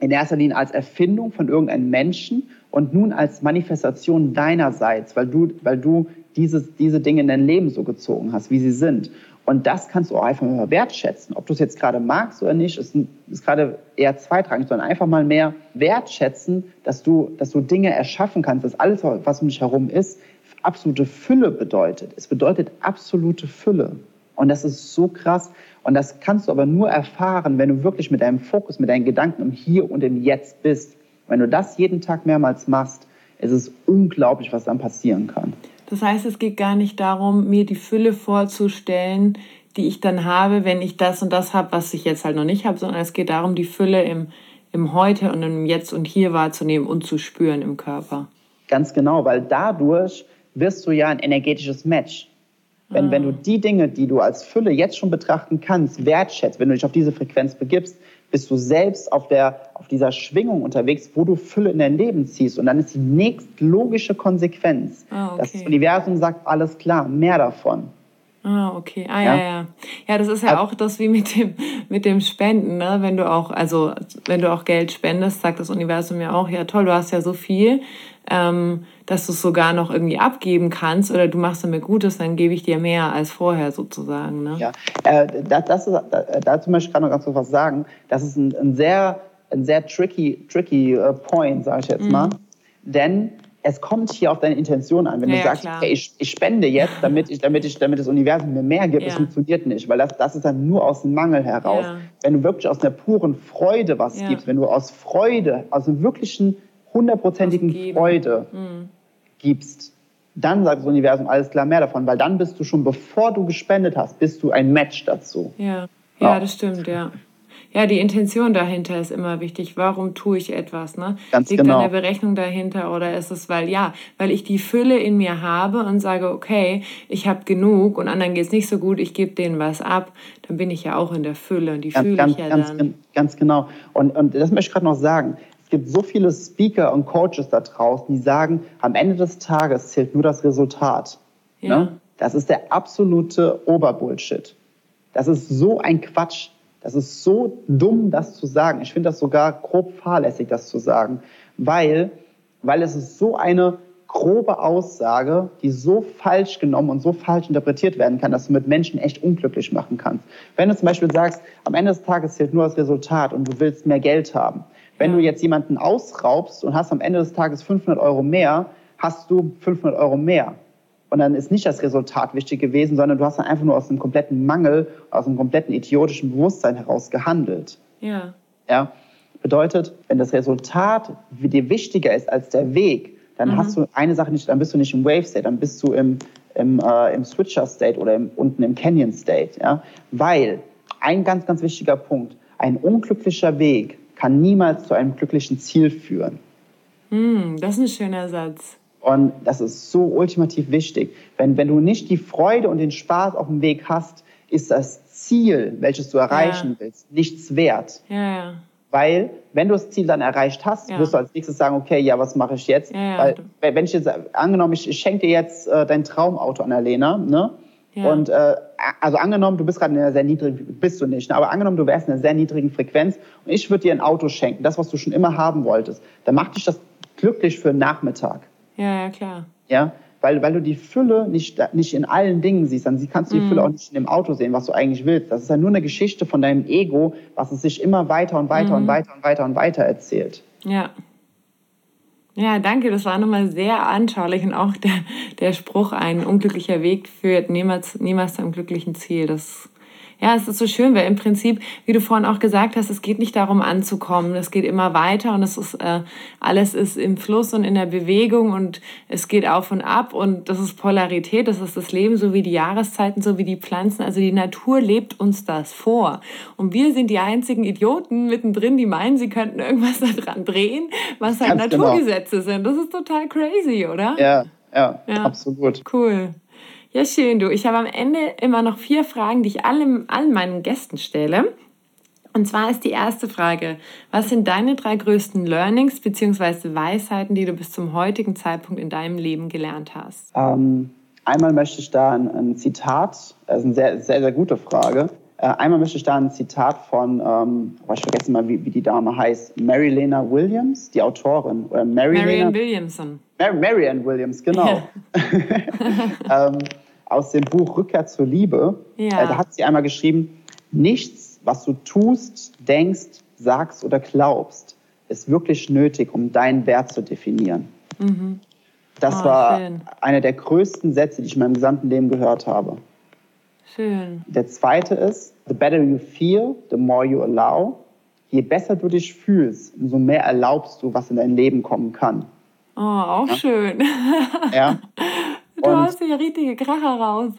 [0.00, 5.52] in erster Linie als Erfindung von irgendeinem Menschen und nun als Manifestation deinerseits, weil du,
[5.62, 6.06] weil du
[6.36, 9.10] dieses, diese Dinge in dein Leben so gezogen hast, wie sie sind.
[9.44, 11.36] Und das kannst du auch einfach mal wertschätzen.
[11.36, 12.94] Ob du es jetzt gerade magst oder nicht, ist,
[13.28, 18.42] ist gerade eher zweitrangig, sondern einfach mal mehr wertschätzen, dass du, dass du Dinge erschaffen
[18.42, 20.20] kannst, dass alles, was um dich herum ist,
[20.62, 22.12] absolute Fülle bedeutet.
[22.16, 23.96] Es bedeutet absolute Fülle.
[24.36, 25.50] Und das ist so krass.
[25.82, 29.04] Und das kannst du aber nur erfahren, wenn du wirklich mit deinem Fokus, mit deinen
[29.04, 30.96] Gedanken im Hier und im Jetzt bist.
[31.28, 33.06] Wenn du das jeden Tag mehrmals machst,
[33.38, 35.52] ist es unglaublich, was dann passieren kann.
[35.90, 39.36] Das heißt, es geht gar nicht darum, mir die Fülle vorzustellen,
[39.76, 42.44] die ich dann habe, wenn ich das und das habe, was ich jetzt halt noch
[42.44, 44.28] nicht habe, sondern es geht darum, die Fülle im,
[44.70, 48.28] im Heute und im Jetzt und Hier wahrzunehmen und zu spüren im Körper.
[48.68, 52.28] Ganz genau, weil dadurch wirst du ja ein energetisches Match.
[52.88, 53.38] Wenn, wenn du ah.
[53.44, 56.92] die Dinge, die du als Fülle jetzt schon betrachten kannst, wertschätzt, wenn du dich auf
[56.92, 57.96] diese Frequenz begibst,
[58.30, 62.26] bist du selbst auf, der, auf dieser Schwingung unterwegs, wo du Fülle in dein Leben
[62.26, 62.58] ziehst.
[62.58, 65.06] Und dann ist die nächstlogische Konsequenz.
[65.10, 65.50] Ah, okay.
[65.52, 67.88] Das Universum sagt, alles klar, mehr davon.
[68.44, 69.06] Ah, okay.
[69.08, 69.42] Ah, ja, ja.
[69.42, 69.66] Ja,
[70.08, 71.54] ja das ist ja auch das wie mit dem,
[71.88, 72.98] mit dem Spenden, ne?
[73.00, 73.92] Wenn du auch, also,
[74.26, 77.20] wenn du auch Geld spendest, sagt das Universum ja auch, ja toll, du hast ja
[77.20, 77.82] so viel,
[78.28, 82.36] ähm, dass du es sogar noch irgendwie abgeben kannst oder du machst damit Gutes, dann
[82.36, 84.42] gebe ich dir mehr als vorher sozusagen.
[84.42, 84.56] Ne?
[84.58, 84.72] Ja,
[85.04, 86.00] äh, das, das ist,
[86.44, 87.86] dazu möchte ich gerade noch ganz kurz was sagen.
[88.08, 92.12] Das ist ein, ein sehr, ein sehr tricky, tricky uh, Point, sage ich jetzt mhm.
[92.12, 92.30] mal.
[92.82, 93.32] Denn
[93.64, 95.20] es kommt hier auf deine Intention an.
[95.20, 98.08] Wenn ja, du sagst, okay, ich, ich, spende jetzt, damit, ich, damit, ich, damit das
[98.08, 99.08] Universum mir mehr gibt, ja.
[99.08, 101.84] das funktioniert nicht, weil das, das ist dann nur aus dem Mangel heraus.
[101.84, 101.98] Ja.
[102.22, 106.02] Wenn du wirklich aus einer puren Freude was gibst, wenn du aus Freude, aus einem
[106.02, 106.56] wirklichen
[106.94, 108.88] hundertprozentigen Freude mhm.
[109.38, 109.92] gibst,
[110.34, 113.44] dann sagt das Universum alles klar mehr davon, weil dann bist du schon, bevor du
[113.44, 115.52] gespendet hast, bist du ein Match dazu.
[115.58, 115.88] Ja, ja,
[116.20, 116.40] ja.
[116.40, 117.12] das stimmt, ja.
[117.74, 119.78] Ja, die Intention dahinter ist immer wichtig.
[119.78, 120.98] Warum tue ich etwas?
[120.98, 121.16] Ne?
[121.30, 121.78] Ganz Liegt genau.
[121.78, 125.78] eine Berechnung dahinter oder ist es, weil ja, weil ich die Fülle in mir habe
[125.84, 129.32] und sage, okay, ich habe genug und anderen geht es nicht so gut, ich gebe
[129.32, 130.12] denen was ab,
[130.46, 132.48] dann bin ich ja auch in der Fülle und die ganz, fühle ganz, ich ja
[132.48, 132.94] ganz, dann.
[133.14, 133.68] Ganz genau.
[133.94, 135.38] Und, und das möchte ich gerade noch sagen
[135.72, 140.14] gibt so viele Speaker und Coaches da draußen, die sagen, am Ende des Tages zählt
[140.14, 141.18] nur das Resultat.
[141.60, 141.78] Ja.
[141.78, 142.00] Ne?
[142.18, 144.54] Das ist der absolute Oberbullshit.
[145.14, 146.50] Das ist so ein Quatsch.
[146.82, 148.82] Das ist so dumm, das zu sagen.
[148.82, 151.22] Ich finde das sogar grob fahrlässig, das zu sagen,
[151.56, 152.10] weil,
[152.62, 157.98] weil es ist so eine grobe Aussage, die so falsch genommen und so falsch interpretiert
[157.98, 160.24] werden kann, dass du mit Menschen echt unglücklich machen kannst.
[160.56, 163.58] Wenn du zum Beispiel sagst, am Ende des Tages zählt nur das Resultat und du
[163.58, 164.64] willst mehr Geld haben,
[165.02, 168.66] wenn du jetzt jemanden ausraubst und hast am Ende des Tages 500 Euro mehr,
[168.98, 170.54] hast du 500 Euro mehr.
[171.10, 173.90] Und dann ist nicht das Resultat wichtig gewesen, sondern du hast dann einfach nur aus
[173.90, 177.78] einem kompletten Mangel, aus einem kompletten idiotischen Bewusstsein heraus gehandelt.
[178.00, 178.34] Ja.
[178.70, 178.92] Ja.
[179.42, 183.56] Bedeutet, wenn das Resultat dir wichtiger ist als der Weg, dann mhm.
[183.56, 185.92] hast du eine Sache nicht, dann bist du nicht im Wave State, dann bist du
[185.94, 186.18] im,
[186.54, 189.60] im, äh, im Switcher State oder im, unten im Canyon State.
[189.60, 189.82] Ja?
[190.12, 190.60] Weil
[191.00, 196.38] ein ganz, ganz wichtiger Punkt, ein unglücklicher Weg kann niemals zu einem glücklichen Ziel führen.
[197.10, 198.76] Mm, das ist ein schöner Satz.
[199.00, 201.16] Und das ist so ultimativ wichtig.
[201.36, 205.04] Wenn, wenn du nicht die Freude und den Spaß auf dem Weg hast, ist das
[205.06, 206.86] Ziel, welches du erreichen ja.
[206.86, 208.00] willst, nichts wert.
[208.08, 208.54] Ja, ja.
[208.92, 212.16] Weil, wenn du das Ziel dann erreicht hast, wirst du als nächstes sagen, okay, ja,
[212.16, 212.94] was mache ich jetzt?
[212.94, 216.82] Weil, wenn ich jetzt, angenommen, ich, ich schenke dir jetzt äh, dein Traumauto an der
[216.82, 217.18] Lena,
[217.94, 218.54] Und äh,
[219.00, 221.36] also angenommen, du bist gerade in einer sehr niedrigen, bist du nicht, ne?
[221.36, 224.28] aber angenommen, du wärst in einer sehr niedrigen Frequenz und ich würde dir ein Auto
[224.28, 226.80] schenken, das, was du schon immer haben wolltest, dann macht dich das
[227.16, 228.40] glücklich für einen Nachmittag.
[228.76, 229.46] Ja, ja, klar.
[229.68, 233.36] Ja, weil, weil du die Fülle nicht, nicht in allen Dingen siehst, dann kannst du
[233.36, 233.48] die mm.
[233.48, 235.30] Fülle auch nicht in dem Auto sehen, was du eigentlich willst.
[235.30, 238.48] Das ist ja nur eine Geschichte von deinem Ego, was es sich immer weiter und
[238.48, 238.74] weiter mm.
[238.74, 238.88] und mhm.
[238.88, 240.42] weiter und weiter und weiter erzählt.
[240.64, 240.90] Ja.
[242.34, 242.90] Ja, danke.
[242.90, 245.04] Das war nochmal sehr anschaulich und auch der,
[245.40, 249.26] der Spruch, ein unglücklicher Weg führt niemals, niemals zu einem glücklichen Ziel.
[249.26, 249.68] Das,
[250.22, 253.02] Ja, es ist so schön, weil im Prinzip, wie du vorhin auch gesagt hast, es
[253.02, 254.36] geht nicht darum anzukommen.
[254.36, 256.02] Es geht immer weiter und es ist äh,
[256.38, 260.48] alles ist im Fluss und in der Bewegung und es geht auf und ab und
[260.48, 264.02] das ist Polarität, das ist das Leben, so wie die Jahreszeiten, so wie die Pflanzen.
[264.02, 266.20] Also die Natur lebt uns das vor.
[266.56, 271.40] Und wir sind die einzigen Idioten mittendrin, die meinen, sie könnten irgendwas daran drehen, was
[271.40, 271.86] halt Ganz genau.
[271.86, 272.44] Naturgesetze genau.
[272.44, 272.64] sind.
[272.64, 274.14] Das ist total crazy, oder?
[274.20, 275.24] Ja, ja, ja.
[275.24, 275.82] absolut.
[275.92, 276.32] Cool.
[276.94, 277.50] Ja, schön, du.
[277.50, 281.54] Ich habe am Ende immer noch vier Fragen, die ich allen, allen meinen Gästen stelle.
[282.34, 283.76] Und zwar ist die erste Frage,
[284.10, 286.74] was sind deine drei größten Learnings bzw.
[286.74, 290.32] Weisheiten, die du bis zum heutigen Zeitpunkt in deinem Leben gelernt hast?
[290.34, 290.90] Ähm,
[291.24, 295.08] einmal möchte ich da ein, ein, Zitat, das ist eine sehr, sehr, sehr gute Frage.
[295.38, 298.70] Äh, einmal möchte ich da ein Zitat von, ähm, oh, ich vergesse mal, wie, wie
[298.70, 301.64] die Dame heißt, Mary Lena Williams, die Autorin.
[301.70, 303.18] Oder Mary Marianne Williamson.
[303.38, 304.82] Mar Marianne Williams, genau.
[306.30, 306.58] ähm,
[307.12, 308.76] aus dem Buch Rückkehr zur Liebe.
[308.96, 309.22] Ja.
[309.22, 314.76] Äh, da hat sie einmal geschrieben, nichts, was du tust, denkst, sagst oder glaubst,
[315.08, 317.68] ist wirklich nötig, um deinen Wert zu definieren.
[317.98, 318.40] Mhm.
[319.00, 319.80] Das oh, war schön.
[320.00, 322.76] einer der größten Sätze, die ich in meinem gesamten Leben gehört habe.
[323.74, 324.22] Schön.
[324.26, 327.78] Der zweite ist, the better you feel, the more you allow.
[328.28, 332.24] Je besser du dich fühlst, umso mehr erlaubst du, was in dein Leben kommen kann.
[332.76, 333.36] Oh, auch ja?
[333.36, 333.82] schön.
[334.54, 334.78] Ja.
[335.62, 337.32] Du und, hast hier richtige Kracher raus.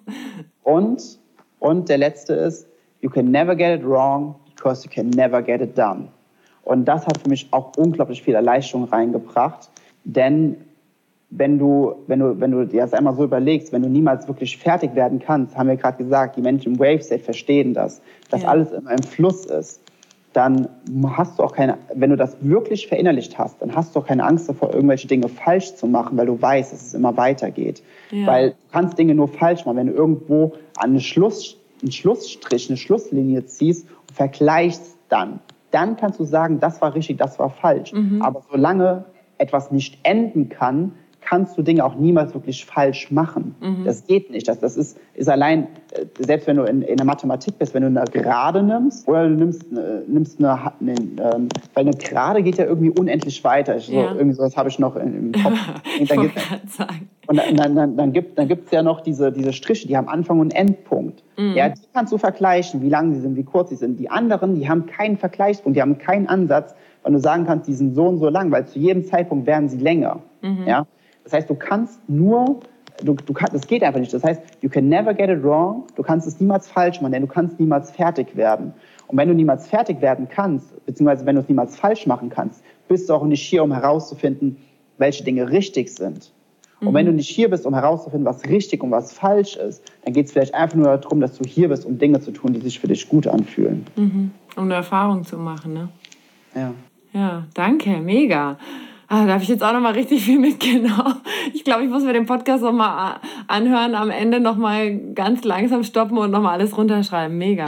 [0.63, 1.19] Und,
[1.59, 2.67] und der letzte ist,
[3.01, 6.07] you can never get it wrong because you can never get it done.
[6.63, 9.69] Und das hat für mich auch unglaublich viel Erleichterung reingebracht,
[10.05, 10.55] denn
[11.29, 14.57] wenn du, wenn du, wenn du dir das einmal so überlegst, wenn du niemals wirklich
[14.57, 18.43] fertig werden kannst, haben wir gerade gesagt, die Menschen im Wave State verstehen das, dass
[18.43, 18.49] ja.
[18.49, 19.81] alles immer im Fluss ist
[20.33, 20.67] dann
[21.15, 24.23] hast du auch keine, wenn du das wirklich verinnerlicht hast, dann hast du auch keine
[24.25, 27.83] Angst davor, irgendwelche Dinge falsch zu machen, weil du weißt, dass es immer weitergeht.
[28.11, 28.27] Ja.
[28.27, 32.69] Weil du kannst Dinge nur falsch machen, wenn du irgendwo an einen, Schluss, einen Schlussstrich,
[32.69, 35.39] eine Schlusslinie ziehst und vergleichst dann.
[35.71, 37.93] Dann kannst du sagen, das war richtig, das war falsch.
[37.93, 38.21] Mhm.
[38.21, 39.05] Aber solange
[39.37, 40.93] etwas nicht enden kann,
[41.25, 43.55] kannst du Dinge auch niemals wirklich falsch machen.
[43.61, 43.85] Mhm.
[43.85, 44.47] Das geht nicht.
[44.47, 47.81] Das, das ist, ist allein, äh, selbst wenn du in, in der Mathematik bist, wenn
[47.81, 52.43] du eine Gerade nimmst oder du nimmst, äh, nimmst eine, eine ähm, weil eine Gerade
[52.43, 53.79] geht ja irgendwie unendlich weiter.
[53.79, 54.13] So, ja.
[54.13, 55.57] Irgendwie sowas habe ich noch im Kopf.
[55.99, 56.39] ich dann gibt.
[57.27, 60.39] Und dann, dann, dann, gibt es dann ja noch diese, diese Striche, die haben Anfang
[60.39, 61.23] und Endpunkt.
[61.37, 61.53] Mhm.
[61.55, 63.99] Ja, die kannst du vergleichen, wie lang sie sind, wie kurz sie sind.
[63.99, 67.73] Die anderen, die haben keinen Vergleichspunkt, die haben keinen Ansatz, weil du sagen kannst, die
[67.73, 70.19] sind so und so lang, weil zu jedem Zeitpunkt werden sie länger.
[70.41, 70.67] Mhm.
[70.67, 70.85] Ja?
[71.23, 72.59] Das heißt, du kannst nur,
[73.03, 74.13] du, du kann, das geht einfach nicht.
[74.13, 75.85] Das heißt, you can never get it wrong.
[75.95, 78.73] Du kannst es niemals falsch machen, denn du kannst niemals fertig werden.
[79.07, 82.63] Und wenn du niemals fertig werden kannst, beziehungsweise wenn du es niemals falsch machen kannst,
[82.87, 84.57] bist du auch nicht hier, um herauszufinden,
[84.97, 86.31] welche Dinge richtig sind.
[86.79, 86.93] Und mhm.
[86.95, 90.25] wenn du nicht hier bist, um herauszufinden, was richtig und was falsch ist, dann geht
[90.25, 92.79] es vielleicht einfach nur darum, dass du hier bist, um Dinge zu tun, die sich
[92.79, 93.85] für dich gut anfühlen.
[93.95, 94.31] Mhm.
[94.55, 95.89] Um eine Erfahrung zu machen, ne?
[96.55, 96.73] Ja.
[97.13, 98.57] Ja, danke, mega.
[99.13, 101.21] Ah, da habe ich jetzt auch noch mal richtig viel mitgenommen.
[101.53, 105.43] Ich glaube, ich muss mir den Podcast noch mal anhören, am Ende noch mal ganz
[105.43, 107.37] langsam stoppen und noch mal alles runterschreiben.
[107.37, 107.67] Mega.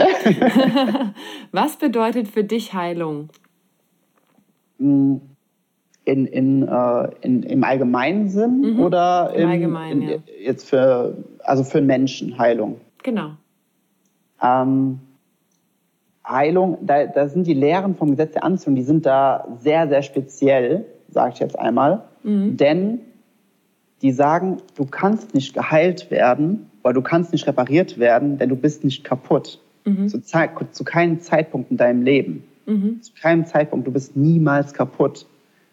[1.52, 3.30] Was bedeutet für dich Heilung?
[4.80, 5.22] In,
[6.04, 8.80] in, äh, in, im allgemeinen Sinn mhm.
[8.80, 10.18] oder im, im allgemeinen, in, ja.
[10.42, 12.82] jetzt für also für Menschen Heilung?
[13.04, 13.34] Genau.
[14.42, 15.00] Ähm,
[16.28, 20.02] Heilung, da, da sind die Lehren vom Gesetz der Anziehung, die sind da sehr, sehr
[20.02, 20.86] speziell
[21.16, 22.04] sage ich jetzt einmal.
[22.24, 22.58] Mhm.
[22.58, 23.00] Denn
[24.04, 28.56] die sagen, du kannst nicht geheilt werden, weil du kannst nicht repariert werden, denn du
[28.56, 29.60] bist nicht kaputt.
[29.86, 30.08] Mhm.
[30.10, 32.44] Zu, zu, keinem Zeitpunkt in deinem Leben.
[32.68, 33.02] Mhm.
[33.02, 33.88] Zu keinem Zeitpunkt.
[33.88, 35.26] Du bist niemals kaputt.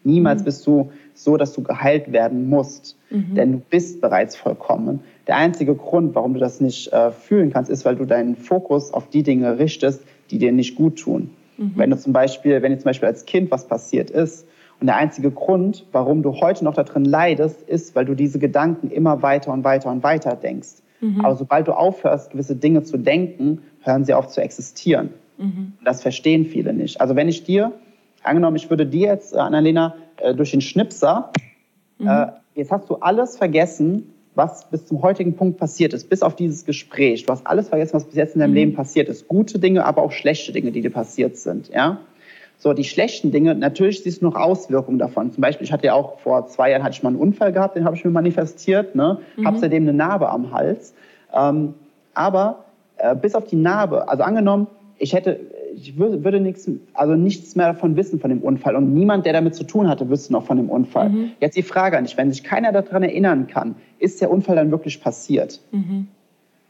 [0.03, 0.45] Niemals mhm.
[0.45, 2.97] bist du so, dass du geheilt werden musst.
[3.09, 3.35] Mhm.
[3.35, 5.01] Denn du bist bereits vollkommen.
[5.27, 8.93] Der einzige Grund, warum du das nicht äh, fühlen kannst, ist, weil du deinen Fokus
[8.93, 11.31] auf die Dinge richtest, die dir nicht gut tun.
[11.57, 11.73] Mhm.
[11.75, 14.47] Wenn du zum Beispiel, wenn dir zum Beispiel als Kind was passiert ist
[14.83, 18.91] und der einzige Grund, warum du heute noch darin leidest, ist, weil du diese Gedanken
[18.91, 20.81] immer weiter und weiter und weiter denkst.
[20.99, 21.23] Mhm.
[21.23, 25.11] Aber sobald du aufhörst, gewisse Dinge zu denken, hören sie auf zu existieren.
[25.37, 25.71] Mhm.
[25.85, 26.99] Das verstehen viele nicht.
[26.99, 27.71] Also wenn ich dir,
[28.23, 31.31] angenommen, ich würde dir jetzt, äh, Annalena, äh, durch den Schnipser,
[31.97, 32.07] mhm.
[32.09, 32.25] äh,
[32.55, 36.65] jetzt hast du alles vergessen, was bis zum heutigen Punkt passiert ist, bis auf dieses
[36.65, 37.25] Gespräch.
[37.25, 38.57] Du hast alles vergessen, was bis jetzt in deinem mhm.
[38.57, 39.29] Leben passiert ist.
[39.29, 41.69] Gute Dinge, aber auch schlechte Dinge, die dir passiert sind.
[41.69, 41.99] Ja?
[42.63, 45.33] So, die schlechten Dinge, natürlich siehst du noch Auswirkungen davon.
[45.33, 47.75] Zum Beispiel, ich hatte ja auch vor zwei Jahren hatte ich mal einen Unfall gehabt,
[47.75, 49.19] den habe ich mir manifestiert, ne?
[49.35, 49.45] Mhm.
[49.45, 50.93] habe seitdem eine Narbe am Hals.
[51.33, 51.73] Ähm,
[52.13, 52.63] aber
[52.95, 55.41] äh, bis auf die Narbe, also angenommen, ich hätte,
[55.75, 59.33] ich würde, würde nichts, also nichts mehr davon wissen von dem Unfall und niemand, der
[59.33, 61.09] damit zu tun hatte, wüsste noch von dem Unfall.
[61.09, 61.31] Mhm.
[61.41, 64.71] Jetzt die Frage an dich, wenn sich keiner daran erinnern kann, ist der Unfall dann
[64.71, 65.59] wirklich passiert?
[65.73, 66.07] Mhm.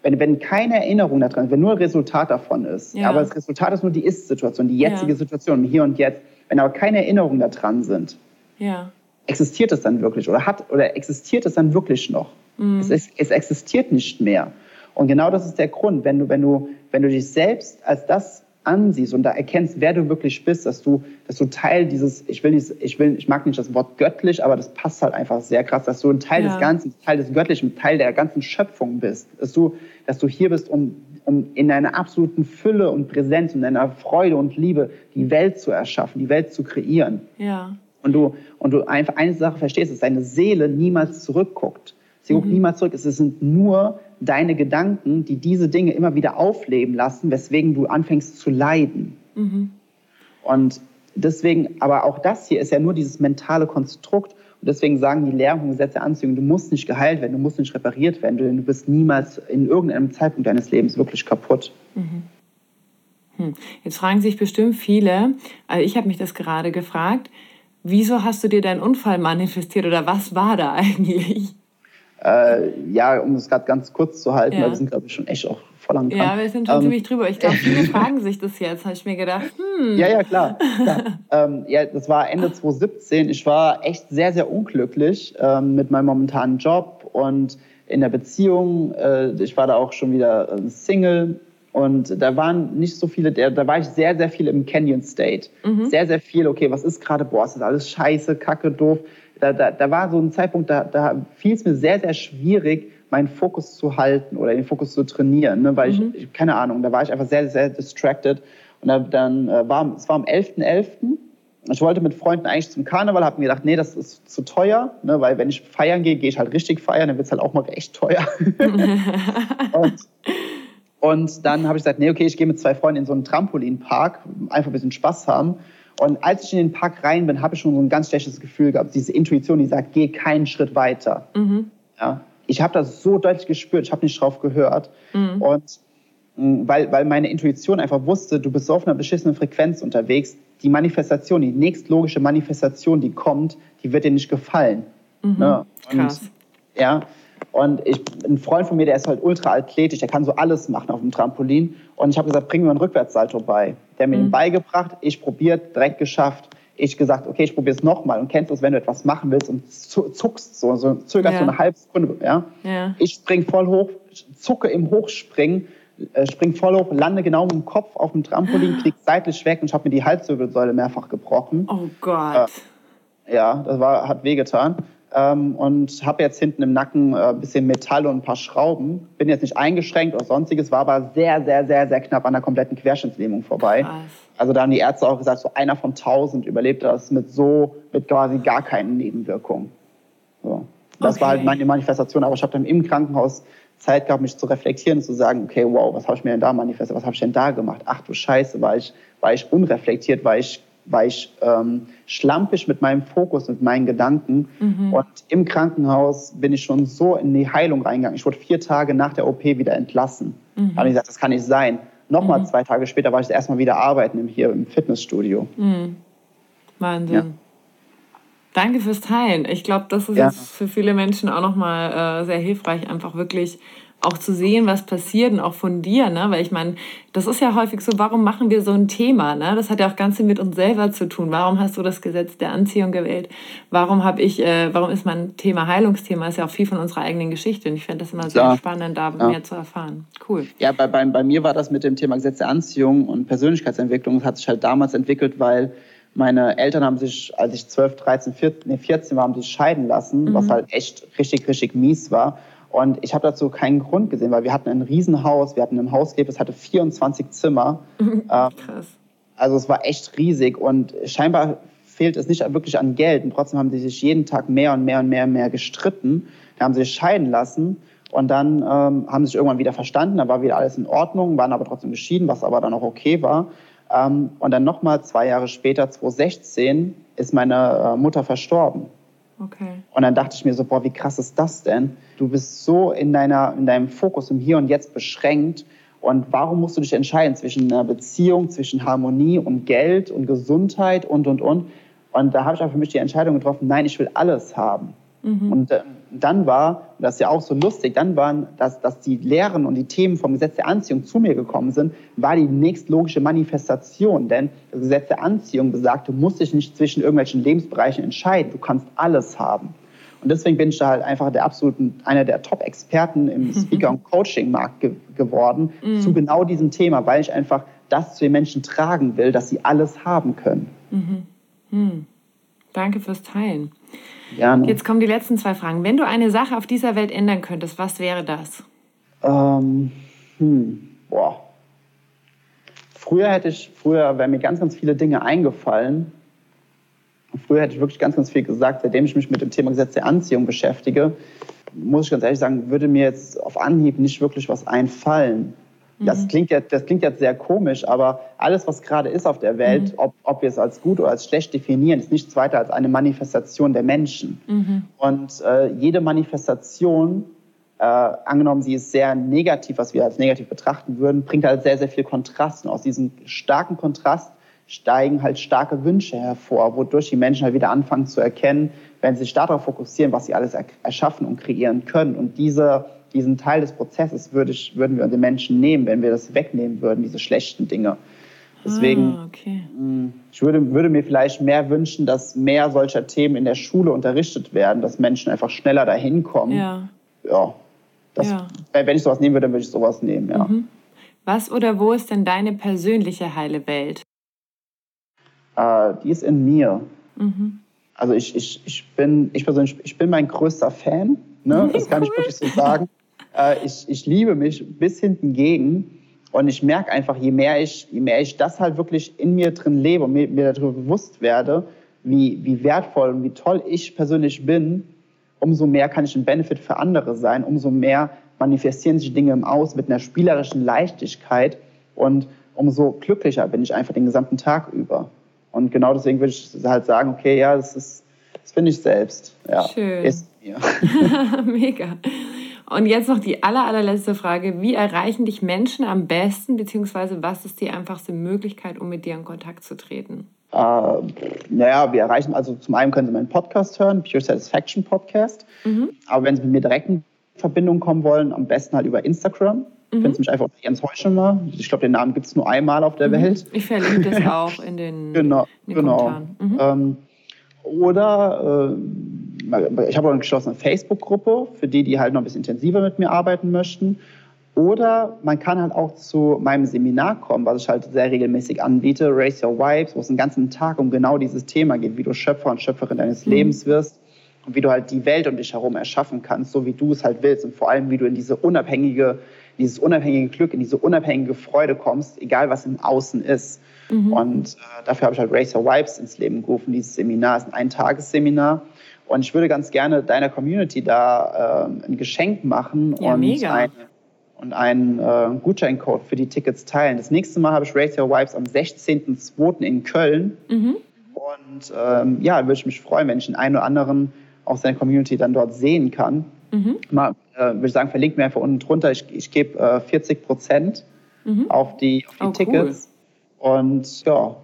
[0.03, 3.09] Wenn, wenn keine Erinnerung da drin ist, wenn nur ein Resultat davon ist, ja.
[3.09, 5.17] aber das Resultat ist nur die Ist-Situation, die jetzige ja.
[5.17, 8.17] Situation, hier und jetzt, wenn aber keine Erinnerungen da dran sind,
[8.59, 8.91] ja.
[9.25, 12.29] existiert es dann wirklich oder hat oder existiert es dann wirklich noch?
[12.57, 12.79] Mhm.
[12.81, 14.51] Es, es, es existiert nicht mehr.
[14.93, 18.05] Und genau das ist der Grund, wenn du, wenn du, wenn du dich selbst als
[18.05, 22.23] das ansiehst und da erkennst, wer du wirklich bist, dass du, dass du Teil dieses,
[22.27, 25.13] ich will nicht, ich will, ich mag nicht das Wort göttlich, aber das passt halt
[25.13, 26.49] einfach sehr krass, dass du ein Teil ja.
[26.49, 30.49] des Ganzen, Teil des Göttlichen, Teil der ganzen Schöpfung bist, dass du, dass du hier
[30.49, 30.95] bist, um,
[31.25, 35.71] um in deiner absoluten Fülle und Präsenz und deiner Freude und Liebe die Welt zu
[35.71, 37.21] erschaffen, die Welt zu kreieren.
[37.37, 37.75] Ja.
[38.01, 41.95] Und du, und du einfach eine Sache verstehst, dass deine Seele niemals zurückguckt.
[42.21, 42.53] Sie guckt mhm.
[42.53, 42.93] niemals zurück.
[42.93, 48.37] Es sind nur deine Gedanken, die diese Dinge immer wieder aufleben lassen, weswegen du anfängst
[48.37, 49.17] zu leiden.
[49.35, 49.71] Mhm.
[50.43, 50.81] Und
[51.15, 54.33] deswegen, aber auch das hier ist ja nur dieses mentale Konstrukt.
[54.33, 57.37] Und deswegen sagen die Lehren vom Gesetz der Anziehung, du musst nicht geheilt werden, du
[57.37, 61.71] musst nicht repariert werden, denn du bist niemals in irgendeinem Zeitpunkt deines Lebens wirklich kaputt.
[61.95, 62.23] Mhm.
[63.37, 63.53] Hm.
[63.83, 65.33] Jetzt fragen sich bestimmt viele,
[65.67, 67.29] also ich habe mich das gerade gefragt,
[67.81, 71.55] wieso hast du dir deinen Unfall manifestiert oder was war da eigentlich?
[72.23, 74.63] Äh, ja, um es gerade ganz kurz zu halten, ja.
[74.63, 76.21] weil wir sind, glaube ich, schon echt auch voll am Krank.
[76.21, 77.29] Ja, wir sind schon ähm, ziemlich drüber.
[77.29, 79.51] Ich glaube, viele fragen sich das jetzt, habe ich mir gedacht.
[79.57, 79.97] Hm.
[79.97, 80.57] Ja, ja, klar.
[80.81, 81.03] klar.
[81.31, 83.29] ähm, ja, das war Ende 2017.
[83.29, 87.57] Ich war echt sehr, sehr unglücklich ähm, mit meinem momentanen Job und
[87.87, 88.93] in der Beziehung.
[88.93, 91.39] Äh, ich war da auch schon wieder äh, Single.
[91.73, 95.49] Und da waren nicht so viele, da war ich sehr, sehr viel im Canyon State.
[95.65, 95.87] Mhm.
[95.87, 98.99] Sehr, sehr viel, okay, was ist gerade, boah, ist das alles scheiße, kacke, doof
[99.43, 102.91] da, da, da war so ein Zeitpunkt, da, da fiel es mir sehr, sehr schwierig,
[103.09, 105.75] meinen Fokus zu halten oder den Fokus zu trainieren, ne?
[105.75, 106.13] weil mhm.
[106.15, 108.41] ich, keine Ahnung, da war ich einfach sehr, sehr distracted.
[108.81, 110.57] Und da, dann äh, war es war am 11.11.
[110.57, 110.85] .11.
[111.71, 114.95] Ich wollte mit Freunden eigentlich zum Karneval, habe mir gedacht, nee, das ist zu teuer,
[115.03, 115.19] ne?
[115.19, 117.53] weil wenn ich feiern gehe, gehe ich halt richtig feiern, dann wird es halt auch
[117.53, 118.25] mal echt teuer.
[119.73, 119.95] und,
[120.99, 123.25] und dann habe ich gesagt, nee, okay, ich gehe mit zwei Freunden in so einen
[123.25, 124.19] Trampolinpark,
[124.49, 125.55] einfach ein bisschen Spaß haben.
[126.03, 128.41] Und als ich in den Park rein bin, habe ich schon so ein ganz schlechtes
[128.41, 128.93] Gefühl gehabt.
[128.93, 131.29] Diese Intuition, die sagt, geh keinen Schritt weiter.
[131.33, 131.71] Mhm.
[131.97, 134.89] Ja, ich habe das so deutlich gespürt, ich habe nicht drauf gehört.
[135.13, 135.41] Mhm.
[135.41, 135.79] Und
[136.35, 140.35] mm, weil, weil meine Intuition einfach wusste, du bist so auf einer beschissenen Frequenz unterwegs,
[140.61, 144.83] die Manifestation, die nächstlogische Manifestation, die kommt, die wird dir nicht gefallen.
[145.21, 145.35] Mhm.
[145.39, 145.65] Ne?
[145.89, 146.21] Und, Krass.
[146.77, 147.03] Ja,
[147.51, 150.69] und ich, ein Freund von mir, der ist halt ultra athletisch, der kann so alles
[150.69, 151.75] machen auf dem Trampolin.
[151.95, 153.75] Und ich habe gesagt, bring mir einen Rückwärtssalto bei.
[153.97, 154.23] Der hat mir mhm.
[154.23, 156.49] den beigebracht, ich probiert, direkt geschafft.
[156.75, 158.19] Ich gesagt, okay, ich probiere es nochmal.
[158.19, 161.39] Und kennst du es, wenn du etwas machen willst und zuckst, so, so zögerst ja.
[161.39, 162.17] so eine halbe Sekunde.
[162.23, 162.43] Ja?
[162.63, 162.95] ja.
[162.97, 163.89] Ich spring voll hoch,
[164.35, 165.67] zucke im Hochspringen,
[166.13, 169.59] äh, spring voll hoch, lande genau mit dem Kopf auf dem Trampolin, klick seitlich weg
[169.61, 171.67] und ich habe mir die Halswirbelsäule mehrfach gebrochen.
[171.69, 172.49] Oh Gott.
[173.27, 174.77] Äh, ja, das war, hat wehgetan
[175.13, 179.07] ähm, und habe jetzt hinten im Nacken ein äh, bisschen Metall und ein paar Schrauben.
[179.17, 182.41] Bin jetzt nicht eingeschränkt oder sonstiges, war aber sehr, sehr, sehr, sehr knapp an der
[182.41, 183.83] kompletten Querschnittslähmung vorbei.
[183.83, 183.93] Krass.
[184.37, 187.75] Also da haben die Ärzte auch gesagt, so einer von tausend überlebt das mit so,
[187.91, 189.71] mit quasi gar keinen Nebenwirkungen.
[190.41, 190.65] So.
[190.99, 191.21] Das okay.
[191.21, 193.43] war halt meine Manifestation, aber ich habe dann im Krankenhaus
[193.77, 196.39] Zeit gehabt, mich zu reflektieren und zu sagen, okay, wow, was habe ich mir denn
[196.39, 197.81] da manifestiert, was habe ich denn da gemacht?
[197.85, 202.81] Ach du Scheiße, war ich, war ich unreflektiert, war ich war ich ähm, schlampig mit
[202.81, 204.47] meinem Fokus, mit meinen Gedanken.
[204.59, 204.93] Mhm.
[204.93, 208.15] Und im Krankenhaus bin ich schon so in die Heilung reingegangen.
[208.15, 210.35] Ich wurde vier Tage nach der OP wieder entlassen.
[210.55, 210.71] Mhm.
[210.71, 211.79] Da habe ich gesagt, das kann nicht sein.
[212.09, 212.45] Nochmal mhm.
[212.45, 215.47] zwei Tage später war ich erstmal wieder arbeiten hier im Fitnessstudio.
[215.57, 215.95] Mhm.
[216.79, 217.15] Wahnsinn.
[217.15, 217.25] Ja.
[218.53, 219.45] Danke fürs Teilen.
[219.45, 220.27] Ich glaube, das ist ja.
[220.27, 223.57] jetzt für viele Menschen auch nochmal äh, sehr hilfreich, einfach wirklich
[224.05, 226.25] auch zu sehen, was passiert und auch von dir, ne?
[226.29, 226.75] Weil ich meine,
[227.13, 229.53] das ist ja häufig so, warum machen wir so ein Thema, ne?
[229.55, 231.31] Das hat ja auch ganz viel mit uns selber zu tun.
[231.31, 233.29] Warum hast du das Gesetz der Anziehung gewählt?
[233.69, 236.27] Warum habe ich, äh, warum ist mein Thema Heilungsthema?
[236.27, 238.57] Ist ja auch viel von unserer eigenen Geschichte und ich finde das immer sehr ja.
[238.57, 239.27] spannend, da ja.
[239.27, 240.05] mehr zu erfahren.
[240.27, 240.47] Cool.
[240.59, 244.19] Ja, bei, bei, bei mir war das mit dem Thema Gesetz der Anziehung und Persönlichkeitsentwicklung,
[244.19, 245.71] das hat sich halt damals entwickelt, weil
[246.15, 249.87] meine Eltern haben sich, als ich 12, 13, 14, nee, 14 war, haben sich scheiden
[249.87, 250.33] lassen, mhm.
[250.33, 252.37] was halt echt richtig, richtig mies war.
[252.73, 255.91] Und ich habe dazu keinen Grund gesehen, weil wir hatten ein Riesenhaus, wir hatten ein
[255.91, 257.79] Haus gelebt, es hatte 24 Zimmer.
[258.03, 258.87] Ähm, Krass.
[259.35, 263.23] Also es war echt riesig und scheinbar fehlt es nicht wirklich an Geld.
[263.23, 266.27] Und trotzdem haben sie sich jeden Tag mehr und mehr und mehr und mehr gestritten.
[266.57, 267.77] Da haben sie sich scheiden lassen
[268.11, 270.17] und dann ähm, haben sie sich irgendwann wieder verstanden.
[270.17, 273.21] Da war wieder alles in Ordnung, waren aber trotzdem geschieden, was aber dann auch okay
[273.21, 273.47] war.
[273.91, 278.87] Ähm, und dann nochmal zwei Jahre später, 2016, ist meine äh, Mutter verstorben.
[279.43, 279.83] Okay.
[279.93, 281.97] Und dann dachte ich mir so, boah, wie krass ist das denn?
[282.17, 285.65] Du bist so in, deiner, in deinem Fokus im Hier und Jetzt beschränkt.
[286.01, 291.05] Und warum musst du dich entscheiden zwischen einer Beziehung, zwischen Harmonie und Geld und Gesundheit
[291.05, 291.71] und, und, und?
[292.11, 294.93] Und da habe ich auch für mich die Entscheidung getroffen, nein, ich will alles haben.
[295.23, 295.51] Mhm.
[295.51, 295.81] Und äh,
[296.19, 299.75] dann war, das ist ja auch so lustig, dann waren, dass, dass die Lehren und
[299.75, 304.27] die Themen vom Gesetz der Anziehung zu mir gekommen sind, war die nächstlogische Manifestation.
[304.27, 308.57] Denn das Gesetz der Anziehung besagt, du musst dich nicht zwischen irgendwelchen Lebensbereichen entscheiden, du
[308.57, 309.73] kannst alles haben.
[310.21, 313.53] Und deswegen bin ich da halt einfach der absoluten, einer der Top-Experten im mhm.
[313.53, 315.99] Speaker- und Coaching-Markt ge geworden mhm.
[315.99, 319.63] zu genau diesem Thema, weil ich einfach das zu den Menschen tragen will, dass sie
[319.63, 320.69] alles haben können.
[320.89, 321.23] Mhm.
[321.69, 322.05] Hm.
[322.71, 323.71] Danke fürs Teilen.
[324.35, 324.67] Gerne.
[324.67, 325.83] Jetzt kommen die letzten zwei Fragen.
[325.83, 328.63] Wenn du eine Sache auf dieser Welt ändern könntest, was wäre das?
[329.21, 329.91] Ähm,
[330.39, 331.39] hm, boah.
[332.95, 336.11] Früher hätte ich, früher wären mir ganz, ganz viele Dinge eingefallen.
[337.47, 338.81] Früher hätte ich wirklich ganz, ganz viel gesagt.
[338.83, 341.13] Seitdem ich mich mit dem Thema Gesetz der Anziehung beschäftige,
[341.73, 345.53] muss ich ganz ehrlich sagen, würde mir jetzt auf Anhieb nicht wirklich was einfallen.
[346.05, 346.27] Das, mhm.
[346.27, 349.93] klingt jetzt, das klingt jetzt sehr komisch, aber alles, was gerade ist auf der Welt,
[349.93, 349.99] mhm.
[349.99, 352.87] ob, ob wir es als gut oder als schlecht definieren, ist nichts weiter als eine
[352.87, 354.41] Manifestation der Menschen.
[354.47, 354.83] Mhm.
[354.97, 357.25] Und äh, jede Manifestation,
[357.79, 361.77] äh, angenommen sie ist sehr negativ, was wir als negativ betrachten würden, bringt halt sehr,
[361.77, 362.65] sehr viel Kontrast.
[362.65, 364.31] Und aus diesem starken Kontrast
[364.67, 369.23] steigen halt starke Wünsche hervor, wodurch die Menschen halt wieder anfangen zu erkennen, wenn sie
[369.23, 372.15] sich darauf fokussieren, was sie alles erschaffen und kreieren können.
[372.15, 376.09] Und diese diesen Teil des Prozesses würde ich, würden wir den Menschen nehmen, wenn wir
[376.09, 377.97] das wegnehmen würden, diese schlechten Dinge.
[378.65, 379.63] Deswegen, ah, okay.
[379.77, 383.91] Mm, ich würde, würde mir vielleicht mehr wünschen, dass mehr solcher Themen in der Schule
[383.91, 386.53] unterrichtet werden, dass Menschen einfach schneller dahin kommen.
[386.53, 386.87] Ja.
[387.23, 387.53] ja,
[388.13, 388.47] das, ja.
[388.71, 390.45] Wenn ich sowas nehmen würde, dann würde ich sowas nehmen, ja.
[390.45, 390.67] Mhm.
[391.25, 394.01] Was oder wo ist denn deine persönliche heile Welt?
[395.55, 396.81] Äh, die ist in mir.
[397.15, 397.59] Mhm.
[397.95, 401.17] Also ich, ich, ich, bin, ich persönlich, ich bin mein größter Fan.
[401.43, 401.69] Ne?
[401.73, 402.89] Das kann ich wirklich so sagen.
[403.37, 405.99] Äh, ich, ich liebe mich bis hinten gegen.
[406.31, 409.51] Und ich merke einfach, je mehr ich, je mehr ich das halt wirklich in mir
[409.51, 411.67] drin lebe und mir, mir darüber bewusst werde,
[412.03, 414.83] wie, wie wertvoll und wie toll ich persönlich bin,
[415.39, 418.09] umso mehr kann ich ein Benefit für andere sein, umso mehr
[418.39, 421.57] manifestieren sich Dinge im Aus mit einer spielerischen Leichtigkeit
[421.95, 425.09] und umso glücklicher bin ich einfach den gesamten Tag über.
[425.51, 428.03] Und genau deswegen würde ich halt sagen, okay, ja, das ist,
[428.41, 429.35] das bin ich selbst.
[429.47, 430.03] Ja, Schön.
[430.03, 430.57] Ist mir.
[431.45, 431.97] Mega.
[432.69, 434.61] Und jetzt noch die aller, allerletzte Frage.
[434.61, 439.15] Wie erreichen dich Menschen am besten, beziehungsweise was ist die einfachste Möglichkeit, um mit dir
[439.15, 440.27] in Kontakt zu treten?
[440.51, 440.57] Äh,
[441.49, 445.45] naja, wir erreichen, also zum einen können Sie meinen Podcast hören, Pure Satisfaction Podcast.
[445.63, 445.89] Mhm.
[446.07, 447.03] Aber wenn Sie mit mir direkt in
[447.35, 449.57] Verbindung kommen wollen, am besten halt über Instagram.
[449.57, 450.01] Mhm.
[450.01, 451.39] Finden Sie mich einfach Jens Heuschelmer.
[451.51, 453.13] Ich glaube, den Namen gibt es nur einmal auf der mhm.
[453.13, 453.45] Welt.
[453.51, 455.97] Ich verlinke das auch in den, genau, in den genau.
[455.97, 456.37] Kommentaren.
[456.39, 456.57] Mhm.
[456.59, 456.97] Ähm,
[457.63, 458.75] oder äh,
[459.87, 462.99] ich habe auch eine geschlossene Facebook-Gruppe für die, die halt noch ein bisschen intensiver mit
[462.99, 463.99] mir arbeiten möchten.
[464.55, 469.09] Oder man kann halt auch zu meinem Seminar kommen, was ich halt sehr regelmäßig anbiete,
[469.09, 472.13] Raise Your Vibes, wo es den ganzen Tag um genau dieses Thema geht, wie du
[472.13, 473.33] Schöpfer und Schöpferin deines mhm.
[473.33, 473.99] Lebens wirst
[474.45, 477.03] und wie du halt die Welt um dich herum erschaffen kannst, so wie du es
[477.03, 479.19] halt willst und vor allem, wie du in diese unabhängige,
[479.57, 483.59] dieses unabhängige Glück, in diese unabhängige Freude kommst, egal was im Außen ist.
[483.89, 484.13] Mhm.
[484.13, 486.73] Und äh, dafür habe ich halt Raise Your Vibes ins Leben gerufen.
[486.73, 488.61] Dieses Seminar ist ein Eintagesseminar.
[489.13, 493.53] Und ich würde ganz gerne deiner Community da äh, ein Geschenk machen ja, und, mega.
[493.53, 493.71] Ein,
[494.37, 496.97] und einen äh, Gutscheincode für die Tickets teilen.
[496.97, 499.61] Das nächste Mal habe ich Raise Your Vibes am 16.02.
[499.61, 500.35] in Köln.
[500.49, 500.77] Mhm.
[501.13, 504.11] Und ähm, ja, würde ich mich freuen, wenn ich den einen oder anderen
[504.45, 506.25] aus seiner Community dann dort sehen kann.
[506.51, 506.77] Mhm.
[506.89, 508.89] Mal, äh, würde ich sagen, verlinkt mir einfach unten drunter.
[508.89, 510.85] Ich, ich gebe äh, 40 Prozent
[511.23, 511.51] mhm.
[511.51, 512.89] auf die, auf die oh, Tickets.
[513.39, 513.57] Cool.
[513.57, 514.35] Und ja,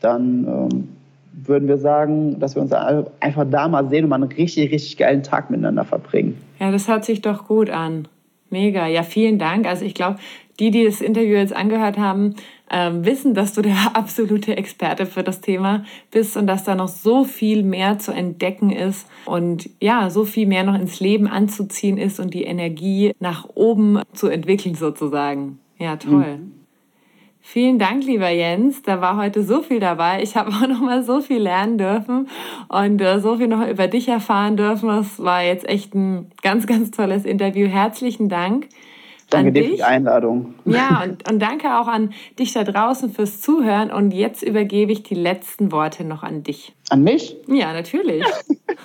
[0.00, 0.95] dann ähm,
[1.44, 4.96] würden wir sagen, dass wir uns einfach da mal sehen und mal einen richtig, richtig
[4.96, 6.40] geilen Tag miteinander verbringen.
[6.58, 8.08] Ja, das hört sich doch gut an.
[8.48, 8.86] Mega.
[8.86, 9.66] Ja, vielen Dank.
[9.66, 10.18] Also ich glaube,
[10.58, 12.36] die, die das Interview jetzt angehört haben,
[12.70, 16.88] äh, wissen, dass du der absolute Experte für das Thema bist und dass da noch
[16.88, 21.98] so viel mehr zu entdecken ist und ja, so viel mehr noch ins Leben anzuziehen
[21.98, 25.58] ist und die Energie nach oben zu entwickeln sozusagen.
[25.78, 26.38] Ja, toll.
[26.38, 26.52] Mhm.
[27.48, 28.82] Vielen Dank, lieber Jens.
[28.82, 30.20] Da war heute so viel dabei.
[30.20, 32.26] Ich habe auch noch mal so viel lernen dürfen
[32.66, 34.90] und äh, so viel noch über dich erfahren dürfen.
[34.90, 37.68] Es war jetzt echt ein ganz, ganz tolles Interview.
[37.68, 38.66] Herzlichen Dank.
[39.30, 40.56] Danke dir für die Einladung.
[40.64, 43.92] Ja, und, und danke auch an dich da draußen fürs Zuhören.
[43.92, 46.74] Und jetzt übergebe ich die letzten Worte noch an dich.
[46.90, 47.36] An mich?
[47.46, 48.24] Ja, natürlich.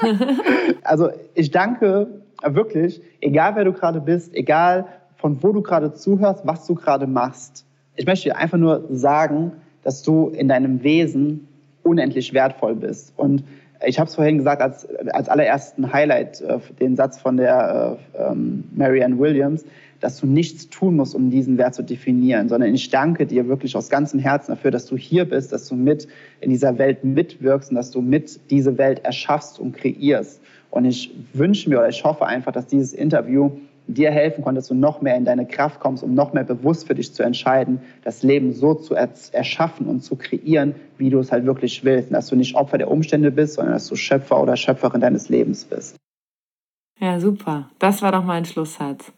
[0.83, 4.85] also ich danke wirklich, egal wer du gerade bist, egal
[5.17, 7.65] von wo du gerade zuhörst, was du gerade machst
[7.95, 9.53] ich möchte dir einfach nur sagen,
[9.83, 11.47] dass du in deinem Wesen
[11.83, 13.13] unendlich wertvoll bist.
[13.17, 13.43] Und
[13.85, 18.31] ich habe es vorhin gesagt als, als allerersten Highlight, äh, den Satz von der äh,
[18.31, 19.65] ähm, Marianne Williams,
[19.99, 23.75] dass du nichts tun musst, um diesen Wert zu definieren, sondern ich danke dir wirklich
[23.75, 26.07] aus ganzem Herzen dafür, dass du hier bist, dass du mit
[26.41, 30.41] in dieser Welt mitwirkst und dass du mit diese Welt erschaffst und kreierst.
[30.71, 33.51] Und ich wünsche mir oder ich hoffe einfach, dass dieses Interview
[33.93, 36.87] dir helfen konnte, dass du noch mehr in deine Kraft kommst, um noch mehr bewusst
[36.87, 41.31] für dich zu entscheiden, das Leben so zu erschaffen und zu kreieren, wie du es
[41.31, 42.09] halt wirklich willst.
[42.09, 45.29] Und dass du nicht Opfer der Umstände bist, sondern dass du Schöpfer oder Schöpferin deines
[45.29, 45.95] Lebens bist.
[46.99, 47.69] Ja, super.
[47.79, 49.11] Das war doch mein Schlusssatz.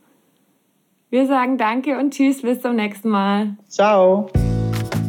[1.10, 3.58] Wir sagen Danke und Tschüss, bis zum nächsten Mal.
[3.68, 4.32] Ciao.